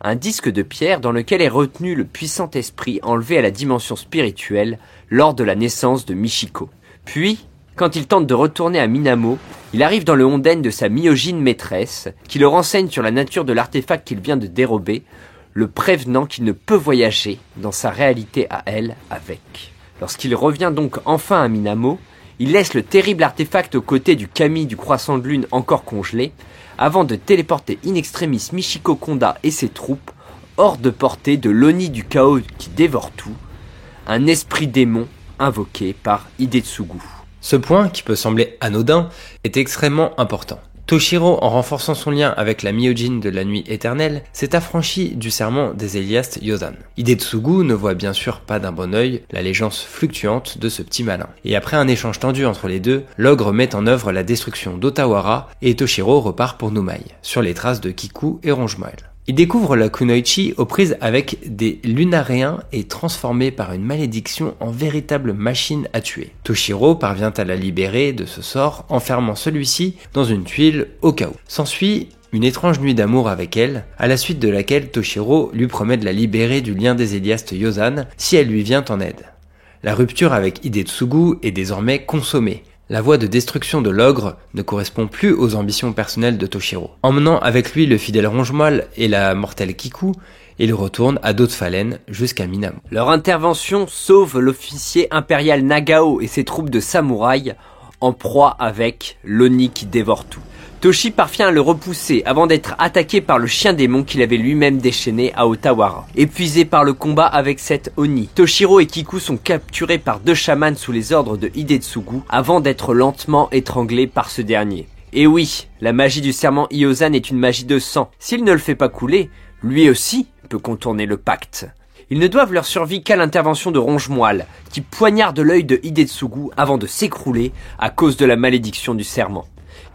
Un 0.02 0.16
disque 0.16 0.50
de 0.50 0.62
pierre 0.62 1.02
dans 1.02 1.12
lequel 1.12 1.42
est 1.42 1.50
retenu 1.50 1.94
le 1.94 2.06
puissant 2.06 2.50
esprit 2.52 3.00
enlevé 3.04 3.38
à 3.38 3.42
la 3.42 3.52
dimension 3.52 3.98
spirituelle 3.98 4.80
lors 5.10 5.34
de 5.34 5.44
la 5.44 5.56
naissance 5.56 6.06
de 6.06 6.14
Michiko. 6.14 6.70
Puis, 7.04 7.46
quand 7.76 7.96
il 7.96 8.08
tente 8.08 8.28
de 8.28 8.34
retourner 8.34 8.80
à 8.80 8.88
Minamo, 8.88 9.38
il 9.74 9.84
arrive 9.84 10.04
dans 10.06 10.16
le 10.16 10.24
Honden 10.24 10.62
de 10.62 10.70
sa 10.70 10.90
myogine 10.90 11.40
maîtresse, 11.40 12.10
qui 12.28 12.40
le 12.40 12.48
renseigne 12.48 12.90
sur 12.90 13.04
la 13.04 13.12
nature 13.12 13.46
de 13.46 13.54
l'artefact 13.54 14.08
qu'il 14.08 14.20
vient 14.20 14.38
de 14.38 14.48
dérober, 14.48 15.04
le 15.54 15.68
prévenant 15.68 16.26
qu'il 16.26 16.44
ne 16.44 16.52
peut 16.52 16.76
voyager 16.76 17.40
dans 17.58 17.72
sa 17.72 17.90
réalité 17.90 18.48
à 18.50 18.64
elle 18.66 18.96
avec. 19.10 19.74
Lorsqu'il 20.02 20.36
revient 20.36 20.72
donc 20.74 20.98
enfin 21.06 21.44
à 21.44 21.48
Minamo, 21.48 22.00
il 22.40 22.54
laisse 22.54 22.74
le 22.74 22.84
terrible 22.84 23.24
artefact 23.24 23.76
aux 23.76 23.82
côtés 23.82 24.16
du 24.16 24.28
Kami 24.28 24.66
du 24.66 24.78
croissant 24.78 25.18
de 25.18 25.28
lune 25.28 25.48
encore 25.52 25.84
congelé, 25.84 26.32
avant 26.78 27.04
de 27.04 27.16
téléporter 27.16 27.78
in 27.86 27.96
extremis 27.96 28.50
Michiko 28.54 28.96
Konda 28.96 29.38
et 29.44 29.52
ses 29.52 29.68
troupes 29.68 30.12
hors 30.56 30.78
de 30.78 30.90
portée 30.90 31.38
de 31.38 31.50
l'Oni 31.50 31.90
du 31.90 32.06
chaos 32.06 32.40
qui 32.58 32.70
dévore 32.70 33.12
tout, 33.12 33.36
un 34.08 34.28
esprit 34.28 34.68
démon 34.68 35.08
invoqué 35.40 35.94
par 35.94 36.28
Hidetsugu. 36.40 37.00
Ce 37.42 37.56
point, 37.56 37.90
qui 37.90 38.04
peut 38.04 38.16
sembler 38.16 38.58
anodin, 38.60 39.10
est 39.44 39.58
extrêmement 39.58 40.18
important. 40.20 40.60
Toshiro, 40.90 41.38
en 41.44 41.50
renforçant 41.50 41.94
son 41.94 42.10
lien 42.10 42.34
avec 42.36 42.64
la 42.64 42.72
Myojin 42.72 43.20
de 43.20 43.30
la 43.30 43.44
nuit 43.44 43.64
éternelle, 43.68 44.24
s'est 44.34 44.56
affranchi 44.56 45.10
du 45.16 45.30
serment 45.30 45.72
des 45.76 45.98
Eliastes 45.98 46.40
Yozan. 46.42 46.74
Hidetsugu 46.98 47.64
ne 47.64 47.76
voit 47.76 47.94
bien 47.94 48.12
sûr 48.12 48.40
pas 48.40 48.58
d'un 48.58 48.72
bon 48.72 48.96
œil 48.96 49.22
l'allégeance 49.30 49.84
fluctuante 49.84 50.58
de 50.58 50.68
ce 50.68 50.82
petit 50.82 51.04
malin. 51.04 51.28
Et 51.46 51.56
après 51.56 51.78
un 51.78 51.88
échange 51.88 52.18
tendu 52.18 52.44
entre 52.48 52.68
les 52.68 52.80
deux, 52.80 53.04
l'ogre 53.18 53.54
met 53.54 53.76
en 53.76 53.86
œuvre 53.86 54.12
la 54.12 54.24
destruction 54.24 54.78
d'Otawara 54.78 55.52
et 55.62 55.76
Toshiro 55.76 56.22
repart 56.22 56.58
pour 56.58 56.72
Numai, 56.72 57.02
sur 57.22 57.44
les 57.44 57.54
traces 57.54 57.82
de 57.82 57.92
Kiku 57.92 58.40
et 58.42 58.52
Rongemoel. 58.52 58.98
Il 59.30 59.36
découvre 59.36 59.76
la 59.76 59.90
Kunoichi 59.90 60.56
aux 60.58 60.66
prises 60.66 60.98
avec 61.02 61.38
des 61.46 61.80
lunaréens 61.84 62.64
et 62.72 62.86
transformé 62.86 63.52
par 63.52 63.74
une 63.74 63.84
malédiction 63.84 64.56
en 64.60 64.72
véritable 64.72 65.34
machine 65.34 65.88
à 65.94 66.02
tuer. 66.02 66.32
Toshiro 66.44 66.96
parvient 66.96 67.32
à 67.38 67.44
la 67.44 67.56
libérer 67.56 68.12
de 68.12 68.26
ce 68.26 68.42
sort, 68.42 68.86
enfermant 68.90 69.36
celui-ci 69.36 69.98
dans 70.14 70.24
une 70.24 70.46
tuile 70.46 70.88
au 71.04 71.14
cas 71.14 71.28
où. 71.28 71.36
S'ensuit 71.48 72.10
une 72.34 72.44
étrange 72.44 72.80
nuit 72.80 72.96
d'amour 72.96 73.30
avec 73.30 73.56
elle, 73.56 73.86
à 74.00 74.08
la 74.08 74.18
suite 74.18 74.40
de 74.40 74.50
laquelle 74.50 74.90
Toshiro 74.90 75.52
lui 75.54 75.68
promet 75.68 75.98
de 75.98 76.06
la 76.06 76.12
libérer 76.12 76.62
du 76.62 76.74
lien 76.74 76.96
des 76.96 77.16
Eliastes 77.16 77.52
Yozan 77.52 78.08
si 78.18 78.36
elle 78.36 78.48
lui 78.48 78.64
vient 78.64 78.86
en 78.90 79.00
aide. 79.00 79.28
La 79.84 79.94
rupture 79.94 80.34
avec 80.34 80.66
Hidetsugu 80.66 81.36
est 81.44 81.52
désormais 81.52 82.04
consommée, 82.04 82.64
la 82.90 83.02
voie 83.02 83.18
de 83.20 83.28
destruction 83.28 83.82
de 83.82 83.92
l'ogre 83.92 84.36
ne 84.56 84.64
correspond 84.64 85.08
plus 85.08 85.34
aux 85.34 85.56
ambitions 85.56 85.94
personnelles 85.94 86.40
de 86.40 86.48
Toshiro. 86.48 86.90
Emmenant 87.04 87.38
avec 87.40 87.74
lui 87.76 87.86
le 87.86 87.98
fidèle 87.98 88.26
Rongemoile 88.26 88.88
et 88.98 89.08
la 89.08 89.36
mortelle 89.36 89.76
Kiku, 89.76 90.14
il 90.58 90.74
retourne 90.74 91.20
à 91.22 91.34
Dotfalen 91.34 92.00
jusqu'à 92.08 92.48
Minamo. 92.48 92.80
Leur 92.90 93.10
intervention 93.10 93.86
sauve 93.88 94.40
l'officier 94.40 95.08
impérial 95.12 95.62
Nagao 95.62 96.20
et 96.20 96.28
ses 96.28 96.44
troupes 96.44 96.72
de 96.72 96.80
samouraïs 96.80 97.54
en 98.02 98.12
proie 98.12 98.56
avec 98.60 99.18
l'Oni 99.24 99.70
qui 99.70 99.86
dévore 99.86 100.26
tout. 100.26 100.42
Toshi 100.82 101.12
parvient 101.12 101.50
à 101.50 101.52
le 101.52 101.60
repousser 101.60 102.24
avant 102.26 102.48
d'être 102.48 102.74
attaqué 102.80 103.20
par 103.20 103.38
le 103.38 103.48
chien 103.48 103.74
démon 103.74 104.06
qu'il 104.06 104.22
avait 104.22 104.38
lui-même 104.38 104.78
déchaîné 104.78 105.34
à 105.36 105.46
Otawara. 105.46 106.08
Épuisé 106.16 106.64
par 106.64 106.86
le 106.86 106.94
combat 106.94 107.26
avec 107.26 107.60
cette 107.60 107.92
Oni, 107.98 108.28
Toshiro 108.28 108.80
et 108.80 108.86
Kiku 108.86 109.20
sont 109.20 109.36
capturés 109.36 109.98
par 109.98 110.22
deux 110.22 110.36
chamans 110.36 110.78
sous 110.78 110.94
les 110.94 111.12
ordres 111.12 111.36
de 111.36 111.52
Hidetsugu 111.54 112.22
avant 112.30 112.62
d'être 112.62 112.94
lentement 112.94 113.50
étranglés 113.52 114.08
par 114.08 114.30
ce 114.32 114.42
dernier. 114.42 114.88
Et 115.12 115.28
oui, 115.28 115.68
la 115.82 115.92
magie 115.92 116.22
du 116.22 116.32
serment 116.32 116.70
Iozan 116.72 117.12
est 117.12 117.30
une 117.30 117.40
magie 117.40 117.66
de 117.66 117.78
sang. 117.78 118.10
S'il 118.18 118.46
ne 118.46 118.54
le 118.54 118.58
fait 118.58 118.76
pas 118.76 118.88
couler, 118.88 119.30
lui 119.62 119.90
aussi 119.90 120.28
peut 120.48 120.60
contourner 120.60 121.06
le 121.06 121.18
pacte. 121.18 121.68
Ils 122.10 122.20
ne 122.20 122.28
doivent 122.28 122.54
leur 122.54 122.66
survie 122.66 123.04
qu'à 123.04 123.18
l'intervention 123.18 123.72
de 123.72 123.80
Rongemoile, 123.80 124.48
qui 124.72 124.80
poignarde 124.80 125.40
l'œil 125.40 125.66
de 125.66 125.82
Hidetsugu 125.84 126.52
avant 126.56 126.78
de 126.78 126.88
s'écrouler 126.88 127.52
à 127.80 127.90
cause 127.90 128.16
de 128.16 128.26
la 128.26 128.38
malédiction 128.38 128.96
du 128.96 129.04
serment. 129.04 129.46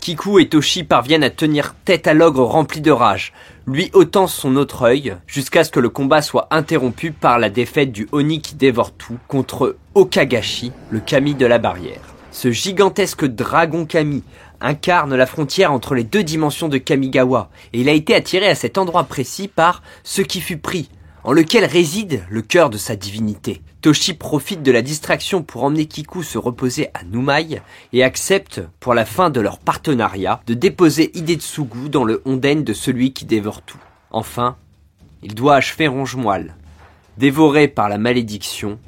Kiku 0.01 0.39
et 0.39 0.49
Toshi 0.49 0.85
parviennent 0.85 1.25
à 1.25 1.31
tenir 1.31 1.75
tête 1.85 2.07
à 2.07 2.15
l'ogre 2.15 2.45
rempli 2.45 2.81
de 2.81 2.91
rage, 2.91 3.33
lui 3.67 3.91
ôtant 3.95 4.27
son 4.27 4.57
autre 4.57 4.83
œil, 4.83 5.17
jusqu'à 5.27 5.65
ce 5.65 5.71
que 5.71 5.81
le 5.81 5.89
combat 5.89 6.23
soit 6.23 6.49
interrompu 6.51 7.11
par 7.11 7.39
la 7.39 7.51
défaite 7.51 7.93
du 7.93 8.09
Oni 8.13 8.41
qui 8.41 8.55
dévore 8.55 8.93
tout 8.93 9.19
contre 9.29 9.77
Okagashi, 9.95 10.73
le 10.91 11.01
Kami 11.01 11.35
de 11.35 11.47
la 11.47 11.59
barrière. 11.59 12.15
Ce 12.31 12.51
gigantesque 12.51 13.25
dragon 13.25 13.87
Kami 13.87 14.23
incarne 14.61 15.15
la 15.15 15.27
frontière 15.27 15.73
entre 15.73 15.95
les 15.95 16.05
deux 16.05 16.25
dimensions 16.25 16.69
de 16.69 16.79
Kamigawa, 16.79 17.51
et 17.73 17.81
il 17.81 17.89
a 17.89 17.93
été 17.93 18.15
attiré 18.15 18.49
à 18.49 18.55
cet 18.55 18.79
endroit 18.79 19.05
précis 19.05 19.49
par 19.49 19.83
ce 20.03 20.23
qui 20.23 20.41
fut 20.41 20.59
pris, 20.59 20.89
en 21.25 21.33
lequel 21.33 21.65
réside 21.65 22.23
le 22.29 22.43
cœur 22.43 22.69
de 22.71 22.77
sa 22.77 22.97
divinité. 22.97 23.63
Toshi 23.81 24.13
profite 24.13 24.63
de 24.63 24.71
la 24.71 24.83
distraction 24.83 25.43
pour 25.43 25.65
emmener 25.65 25.87
Kiku 25.87 26.23
se 26.23 26.39
reposer 26.39 26.89
à 26.93 27.03
Numai 27.05 27.63
et 27.93 28.05
accepte, 28.05 28.61
pour 28.79 28.95
la 28.95 29.07
fin 29.07 29.31
de 29.31 29.41
leur 29.41 29.59
partenariat, 29.59 30.41
de 30.47 30.55
déposer 30.55 31.11
Hidetsugu 31.15 31.89
dans 31.89 32.05
le 32.05 32.23
onden 32.27 32.63
de 32.63 32.73
celui 32.75 33.13
qui 33.13 33.25
dévore 33.25 33.63
tout. 33.63 33.81
Enfin, 34.11 34.57
il 35.23 35.35
doit 35.35 35.57
achever 35.57 35.89
Rongemoile, 35.89 36.57
dévoré 37.17 37.69
par 37.69 37.89
la 37.89 37.99
malédiction, 37.99 38.79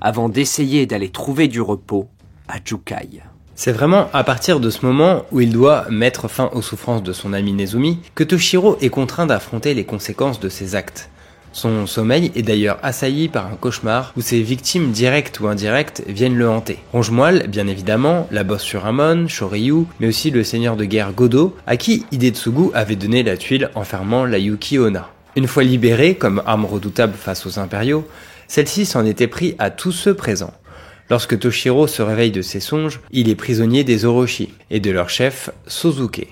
avant 0.00 0.28
d'essayer 0.28 0.86
d'aller 0.86 1.10
trouver 1.10 1.46
du 1.46 1.60
repos 1.60 2.08
à 2.48 2.58
Jukai. 2.64 3.22
C'est 3.54 3.72
vraiment 3.72 4.08
à 4.12 4.22
partir 4.22 4.60
de 4.60 4.70
ce 4.70 4.86
moment 4.86 5.24
où 5.32 5.40
il 5.40 5.52
doit 5.52 5.86
mettre 5.90 6.28
fin 6.28 6.48
aux 6.52 6.62
souffrances 6.62 7.02
de 7.02 7.12
son 7.12 7.32
ami 7.32 7.52
Nezumi 7.52 7.98
que 8.14 8.22
Toshiro 8.22 8.78
est 8.80 8.88
contraint 8.88 9.26
d'affronter 9.26 9.74
les 9.74 9.84
conséquences 9.84 10.38
de 10.38 10.48
ses 10.48 10.76
actes. 10.76 11.10
Son 11.58 11.88
sommeil 11.88 12.30
est 12.36 12.42
d'ailleurs 12.42 12.78
assailli 12.84 13.26
par 13.26 13.46
un 13.46 13.56
cauchemar 13.56 14.12
où 14.16 14.20
ses 14.20 14.42
victimes 14.42 14.92
directes 14.92 15.40
ou 15.40 15.48
indirectes 15.48 16.04
viennent 16.06 16.36
le 16.36 16.48
hanter. 16.48 16.78
Rongemoile, 16.92 17.48
bien 17.48 17.66
évidemment, 17.66 18.28
la 18.30 18.44
bosse 18.44 18.62
sur 18.62 18.86
Amon, 18.86 19.26
Shoryu, 19.26 19.86
mais 19.98 20.06
aussi 20.06 20.30
le 20.30 20.44
seigneur 20.44 20.76
de 20.76 20.84
guerre 20.84 21.12
Godo, 21.12 21.56
à 21.66 21.76
qui 21.76 22.06
Hidetsugu 22.12 22.70
avait 22.74 22.94
donné 22.94 23.24
la 23.24 23.36
tuile 23.36 23.70
enfermant 23.74 24.24
la 24.24 24.38
Yuki 24.38 24.78
Onna. 24.78 25.10
Une 25.34 25.48
fois 25.48 25.64
libérée 25.64 26.14
comme 26.14 26.44
arme 26.46 26.64
redoutable 26.64 27.14
face 27.14 27.44
aux 27.44 27.58
impériaux, 27.58 28.06
celle-ci 28.46 28.86
s'en 28.86 29.04
était 29.04 29.26
pris 29.26 29.56
à 29.58 29.70
tous 29.70 29.90
ceux 29.90 30.14
présents. 30.14 30.54
Lorsque 31.10 31.40
Toshiro 31.40 31.88
se 31.88 32.02
réveille 32.02 32.30
de 32.30 32.40
ses 32.40 32.60
songes, 32.60 33.00
il 33.10 33.28
est 33.28 33.34
prisonnier 33.34 33.82
des 33.82 34.04
Orochi 34.04 34.50
et 34.70 34.78
de 34.78 34.92
leur 34.92 35.10
chef 35.10 35.50
Sozuke. 35.66 36.28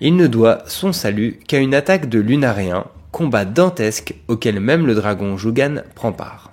Il 0.00 0.16
ne 0.16 0.26
doit 0.26 0.62
son 0.68 0.94
salut 0.94 1.38
qu'à 1.46 1.58
une 1.58 1.74
attaque 1.74 2.08
de 2.08 2.18
lunaréens 2.18 2.86
combat 3.14 3.44
dantesque 3.44 4.16
auquel 4.26 4.58
même 4.58 4.88
le 4.88 4.94
dragon 4.96 5.36
Jugan 5.36 5.84
prend 5.94 6.10
part. 6.10 6.50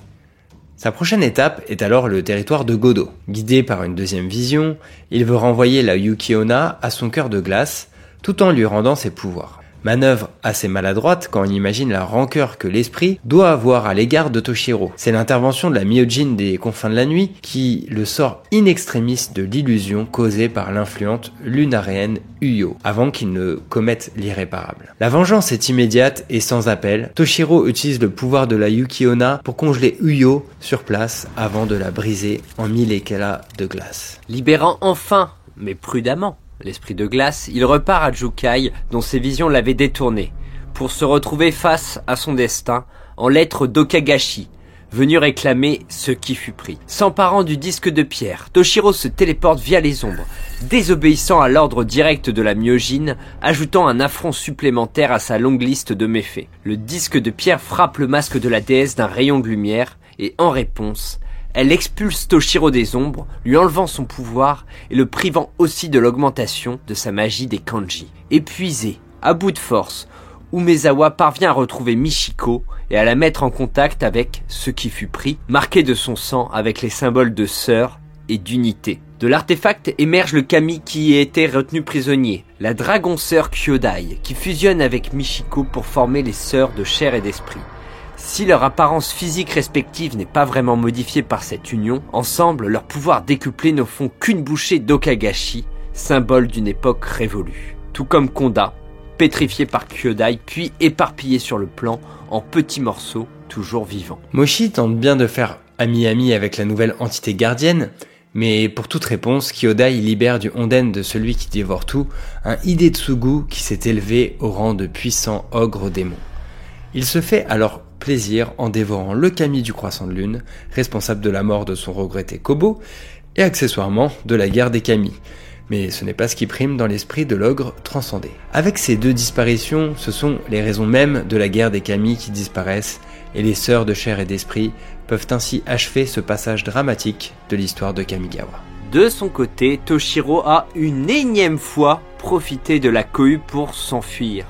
Sa 0.78 0.91
prochaine 0.91 1.24
étape 1.24 1.63
est 1.67 1.82
alors 1.82 2.08
le 2.08 2.24
territoire 2.24 2.65
de 2.65 2.76
Godo. 2.76 3.10
Guidé 3.28 3.63
par 3.63 3.84
une 3.84 3.95
deuxième 3.95 4.28
vision, 4.28 4.78
il 5.10 5.26
veut 5.26 5.36
renvoyer 5.36 5.82
la 5.82 5.95
Yukiona 5.95 6.78
à 6.84 6.91
son 6.91 7.10
cœur 7.10 7.30
de 7.30 7.39
glace, 7.39 7.89
tout 8.21 8.43
en 8.43 8.52
lui 8.52 8.65
rendant 8.65 8.93
ses 8.93 9.10
pouvoirs. 9.10 9.61
Manœuvre 9.84 10.30
assez 10.44 10.67
maladroite 10.67 11.28
quand 11.32 11.41
on 11.41 11.50
imagine 11.50 11.91
la 11.91 12.04
rancœur 12.04 12.60
que 12.60 12.67
l'esprit 12.67 13.20
doit 13.26 13.52
avoir 13.52 13.88
à 13.88 13.94
l'égard 13.96 14.30
de 14.30 14.39
Toshiro. 14.39 14.91
C'est 14.96 15.12
l'intervention 15.12 15.70
de 15.70 15.76
la 15.76 15.86
Myojin 15.86 16.36
des 16.36 16.58
confins 16.58 16.89
de 16.89 16.96
la 16.96 17.06
nuit 17.06 17.32
qui 17.41 17.88
le 17.89 18.06
sort 18.06 18.44
in 18.54 18.65
extremis 18.65 19.30
de 19.34 19.41
l'illusion 19.41 20.06
causée 20.06 20.50
par 20.50 20.72
l'influente 20.72 21.34
lunaréenne 21.44 22.20
Uyo, 22.41 22.78
avant 22.84 23.12
qu'il 23.12 23.32
ne 23.34 23.56
commette 23.56 24.12
l'irréparable. 24.15 24.94
La 25.00 25.10
vengeance 25.10 25.52
est 25.52 25.70
immédiate 25.70 26.26
et 26.30 26.41
sans 26.41 26.70
appel. 26.70 27.12
Toshiro 27.15 27.67
utilise 27.67 28.00
le 28.00 28.10
pouvoir 28.10 28.48
de 28.48 28.56
la 28.56 28.70
Yukiona 28.70 29.41
pour 29.44 29.56
congeler 29.56 29.98
Uyo 30.02 30.46
sur 30.60 30.84
place 30.84 31.28
avant 31.38 31.65
de 31.65 31.76
la 31.76 31.91
briser 31.91 32.41
en 32.58 32.67
mille 32.67 32.91
éclats 32.91 33.41
de 33.58 33.65
glace. 33.65 34.20
Libérant 34.30 34.78
enfin, 34.82 35.32
mais 35.58 35.76
prudemment, 35.76 36.38
l'esprit 36.63 36.95
de 36.95 37.08
glace, 37.08 37.50
il 37.54 37.65
repart 37.65 38.04
à 38.04 38.12
Jukai, 38.12 38.71
dont 38.91 39.02
ses 39.02 39.19
visions 39.19 39.50
l'avaient 39.50 39.74
détourné, 39.74 40.32
pour 40.74 40.91
se 40.91 41.06
retrouver 41.06 41.52
face 41.52 42.00
à 42.08 42.15
son 42.15 42.34
destin, 42.34 42.86
en 43.17 43.28
lettres 43.28 43.67
d'Okagashi, 43.67 44.50
venu 44.91 45.17
réclamer 45.17 45.82
ce 45.89 46.12
qui 46.12 46.36
fut 46.36 46.52
pris. 46.52 46.78
S'emparant 46.88 47.43
du 47.43 47.58
disque 47.58 47.89
de 47.89 48.04
pierre, 48.04 48.50
Toshiro 48.52 48.93
se 48.93 49.08
téléporte 49.08 49.60
via 49.60 49.80
les 49.80 50.04
ombres, 50.04 50.26
désobéissant 50.63 51.39
à 51.39 51.50
l'ordre 51.50 51.84
direct 51.84 52.30
de 52.30 52.41
la 52.41 52.56
myogine, 52.56 53.15
ajoutant 53.41 53.88
un 53.88 54.00
affront 54.00 54.32
supplémentaire 54.32 55.12
à 55.12 55.19
sa 55.19 55.38
longue 55.38 55.62
liste 55.62 55.93
de 55.93 56.08
méfaits. 56.08 56.47
Le 56.63 56.78
disque 56.78 57.17
de 57.17 57.32
pierre 57.32 57.62
frappe 57.62 57.97
le 57.97 58.08
masque 58.08 58.39
de 58.39 58.50
la 58.50 58.62
déesse 58.62 58.95
d'un 58.95 59.08
rayon 59.08 59.39
de 59.39 59.47
lumière, 59.47 59.97
et 60.19 60.36
en 60.38 60.50
réponse, 60.50 61.19
elle 61.54 61.72
expulse 61.72 62.28
Toshiro 62.28 62.72
des 62.72 62.96
ombres, 62.96 63.28
lui 63.46 63.58
enlevant 63.58 63.88
son 63.88 64.06
pouvoir 64.06 64.66
et 64.90 64.96
le 64.96 65.06
privant 65.06 65.52
aussi 65.58 65.90
de 65.90 66.00
l'augmentation 66.00 66.80
de 66.88 66.94
sa 66.94 67.12
magie 67.12 67.48
des 67.48 67.60
kanji. 67.60 68.08
Épuisé, 68.30 69.00
à 69.22 69.34
bout 69.34 69.52
de 69.52 69.60
force, 69.60 70.08
Umezawa 70.54 71.12
parvient 71.12 71.50
à 71.50 71.54
retrouver 71.54 71.96
Michiko 71.96 72.64
et 72.90 72.98
à 72.98 73.06
la 73.06 73.16
mettre 73.16 73.44
en 73.44 73.50
contact 73.50 74.04
avec 74.04 74.44
ce 74.48 74.70
qui 74.70 74.90
fut 74.90 75.08
pris, 75.08 75.38
marqué 75.48 75.84
de 75.84 75.94
son 75.94 76.16
sang 76.16 76.50
avec 76.52 76.82
les 76.82 76.90
symboles 76.90 77.34
de 77.34 77.46
sœur 77.46 78.00
et 78.28 78.38
d'unité. 78.38 79.00
De 79.20 79.28
l'artefact 79.28 79.94
émerge 79.98 80.34
le 80.34 80.42
kami 80.42 80.82
qui 80.84 81.16
a 81.16 81.22
été 81.22 81.46
retenu 81.46 81.84
prisonnier, 81.84 82.44
la 82.60 82.74
dragon 82.74 83.18
sœur 83.18 83.50
Kyodai, 83.50 84.20
qui 84.24 84.34
fusionne 84.34 84.82
avec 84.82 85.14
Michiko 85.14 85.64
pour 85.64 85.86
former 85.86 86.24
les 86.24 86.34
sœurs 86.34 86.74
de 86.74 86.84
chair 86.84 87.14
et 87.14 87.22
d'esprit. 87.22 87.60
Si 88.23 88.45
leur 88.45 88.63
apparence 88.63 89.12
physique 89.12 89.49
respective 89.49 90.15
n'est 90.15 90.25
pas 90.25 90.45
vraiment 90.45 90.77
modifiée 90.77 91.23
par 91.23 91.43
cette 91.43 91.73
union, 91.73 92.03
ensemble, 92.13 92.67
leur 92.67 92.84
pouvoir 92.84 93.23
décuplé 93.23 93.73
ne 93.73 93.84
font 93.84 94.10
qu'une 94.19 94.43
bouchée 94.43 94.79
d'Okagashi, 94.79 95.65
symbole 95.91 96.47
d'une 96.47 96.67
époque 96.67 97.03
révolue. 97.03 97.75
Tout 97.93 98.05
comme 98.05 98.29
Konda, 98.29 98.73
pétrifié 99.17 99.65
par 99.65 99.88
Kyodai, 99.88 100.39
puis 100.45 100.71
éparpillé 100.79 101.39
sur 101.39 101.57
le 101.57 101.65
plan 101.65 101.99
en 102.29 102.41
petits 102.41 102.79
morceaux, 102.79 103.27
toujours 103.49 103.86
vivants. 103.86 104.21
Moshi 104.34 104.71
tente 104.71 104.97
bien 104.97 105.15
de 105.15 105.27
faire 105.27 105.57
ami-ami 105.79 106.31
avec 106.31 106.57
la 106.57 106.65
nouvelle 106.65 106.95
entité 106.99 107.34
gardienne, 107.34 107.89
Mais 108.34 108.69
pour 108.69 108.88
toute 108.88 109.03
réponse, 109.03 109.51
Kyodai 109.51 109.91
libère 109.91 110.39
du 110.39 110.51
Onden 110.55 110.91
de 110.91 111.01
celui 111.01 111.36
qui 111.36 111.49
dévore 111.49 111.86
tout 111.86 112.07
un 112.45 112.55
Hidetsugu 112.63 113.47
qui 113.49 113.62
s'est 113.62 113.89
élevé 113.89 114.38
au 114.39 114.51
rang 114.51 114.73
de 114.73 114.88
puissant 114.88 115.45
ogre 115.51 115.89
démon. 115.89 116.15
Il 116.93 117.05
se 117.05 117.19
fait 117.19 117.45
alors 117.45 117.81
plaisir 118.02 118.52
en 118.58 118.68
dévorant 118.68 119.14
le 119.14 119.30
Kami 119.30 119.62
du 119.62 119.72
croissant 119.72 120.08
de 120.08 120.12
lune, 120.12 120.44
responsable 120.74 121.22
de 121.22 121.30
la 121.30 121.44
mort 121.44 121.64
de 121.64 121.76
son 121.76 121.94
regretté 121.94 122.40
Kobo, 122.40 122.82
et 123.38 123.44
accessoirement 123.44 124.12
de 124.26 124.36
la 124.36 124.50
guerre 124.50 124.72
des 124.72 124.82
Kami. 124.82 125.14
Mais 125.70 125.90
ce 125.92 126.04
n'est 126.04 126.14
pas 126.14 126.28
ce 126.28 126.36
qui 126.36 126.48
prime 126.48 126.76
dans 126.76 126.88
l'esprit 126.88 127.26
de 127.26 127.38
l'ogre 127.38 127.74
transcendé. 127.84 128.30
Avec 128.52 128.78
ces 128.78 128.98
deux 128.98 129.14
disparitions, 129.14 129.94
ce 129.96 130.12
sont 130.12 130.40
les 130.50 130.62
raisons 130.62 130.86
mêmes 130.86 131.24
de 131.30 131.38
la 131.38 131.48
guerre 131.48 131.72
des 131.72 131.80
Kami 131.80 132.18
qui 132.18 132.32
disparaissent, 132.32 133.00
et 133.36 133.44
les 133.44 133.54
sœurs 133.54 133.86
de 133.86 133.94
chair 133.94 134.20
et 134.20 134.26
d'esprit 134.26 134.74
peuvent 135.08 135.28
ainsi 135.30 135.64
achever 135.66 136.06
ce 136.06 136.20
passage 136.20 136.66
dramatique 136.66 137.34
de 137.50 137.56
l'histoire 137.56 137.94
de 137.94 138.04
Kamigawa. 138.04 138.60
De 138.92 139.08
son 139.08 139.30
côté, 139.30 139.80
Toshiro 139.86 140.42
a 140.42 140.68
une 140.76 141.10
énième 141.10 141.58
fois 141.58 142.02
profité 142.18 142.82
de 142.82 142.90
la 142.90 143.04
cohue 143.04 143.40
pour 143.40 143.74
s'enfuir 143.74 144.46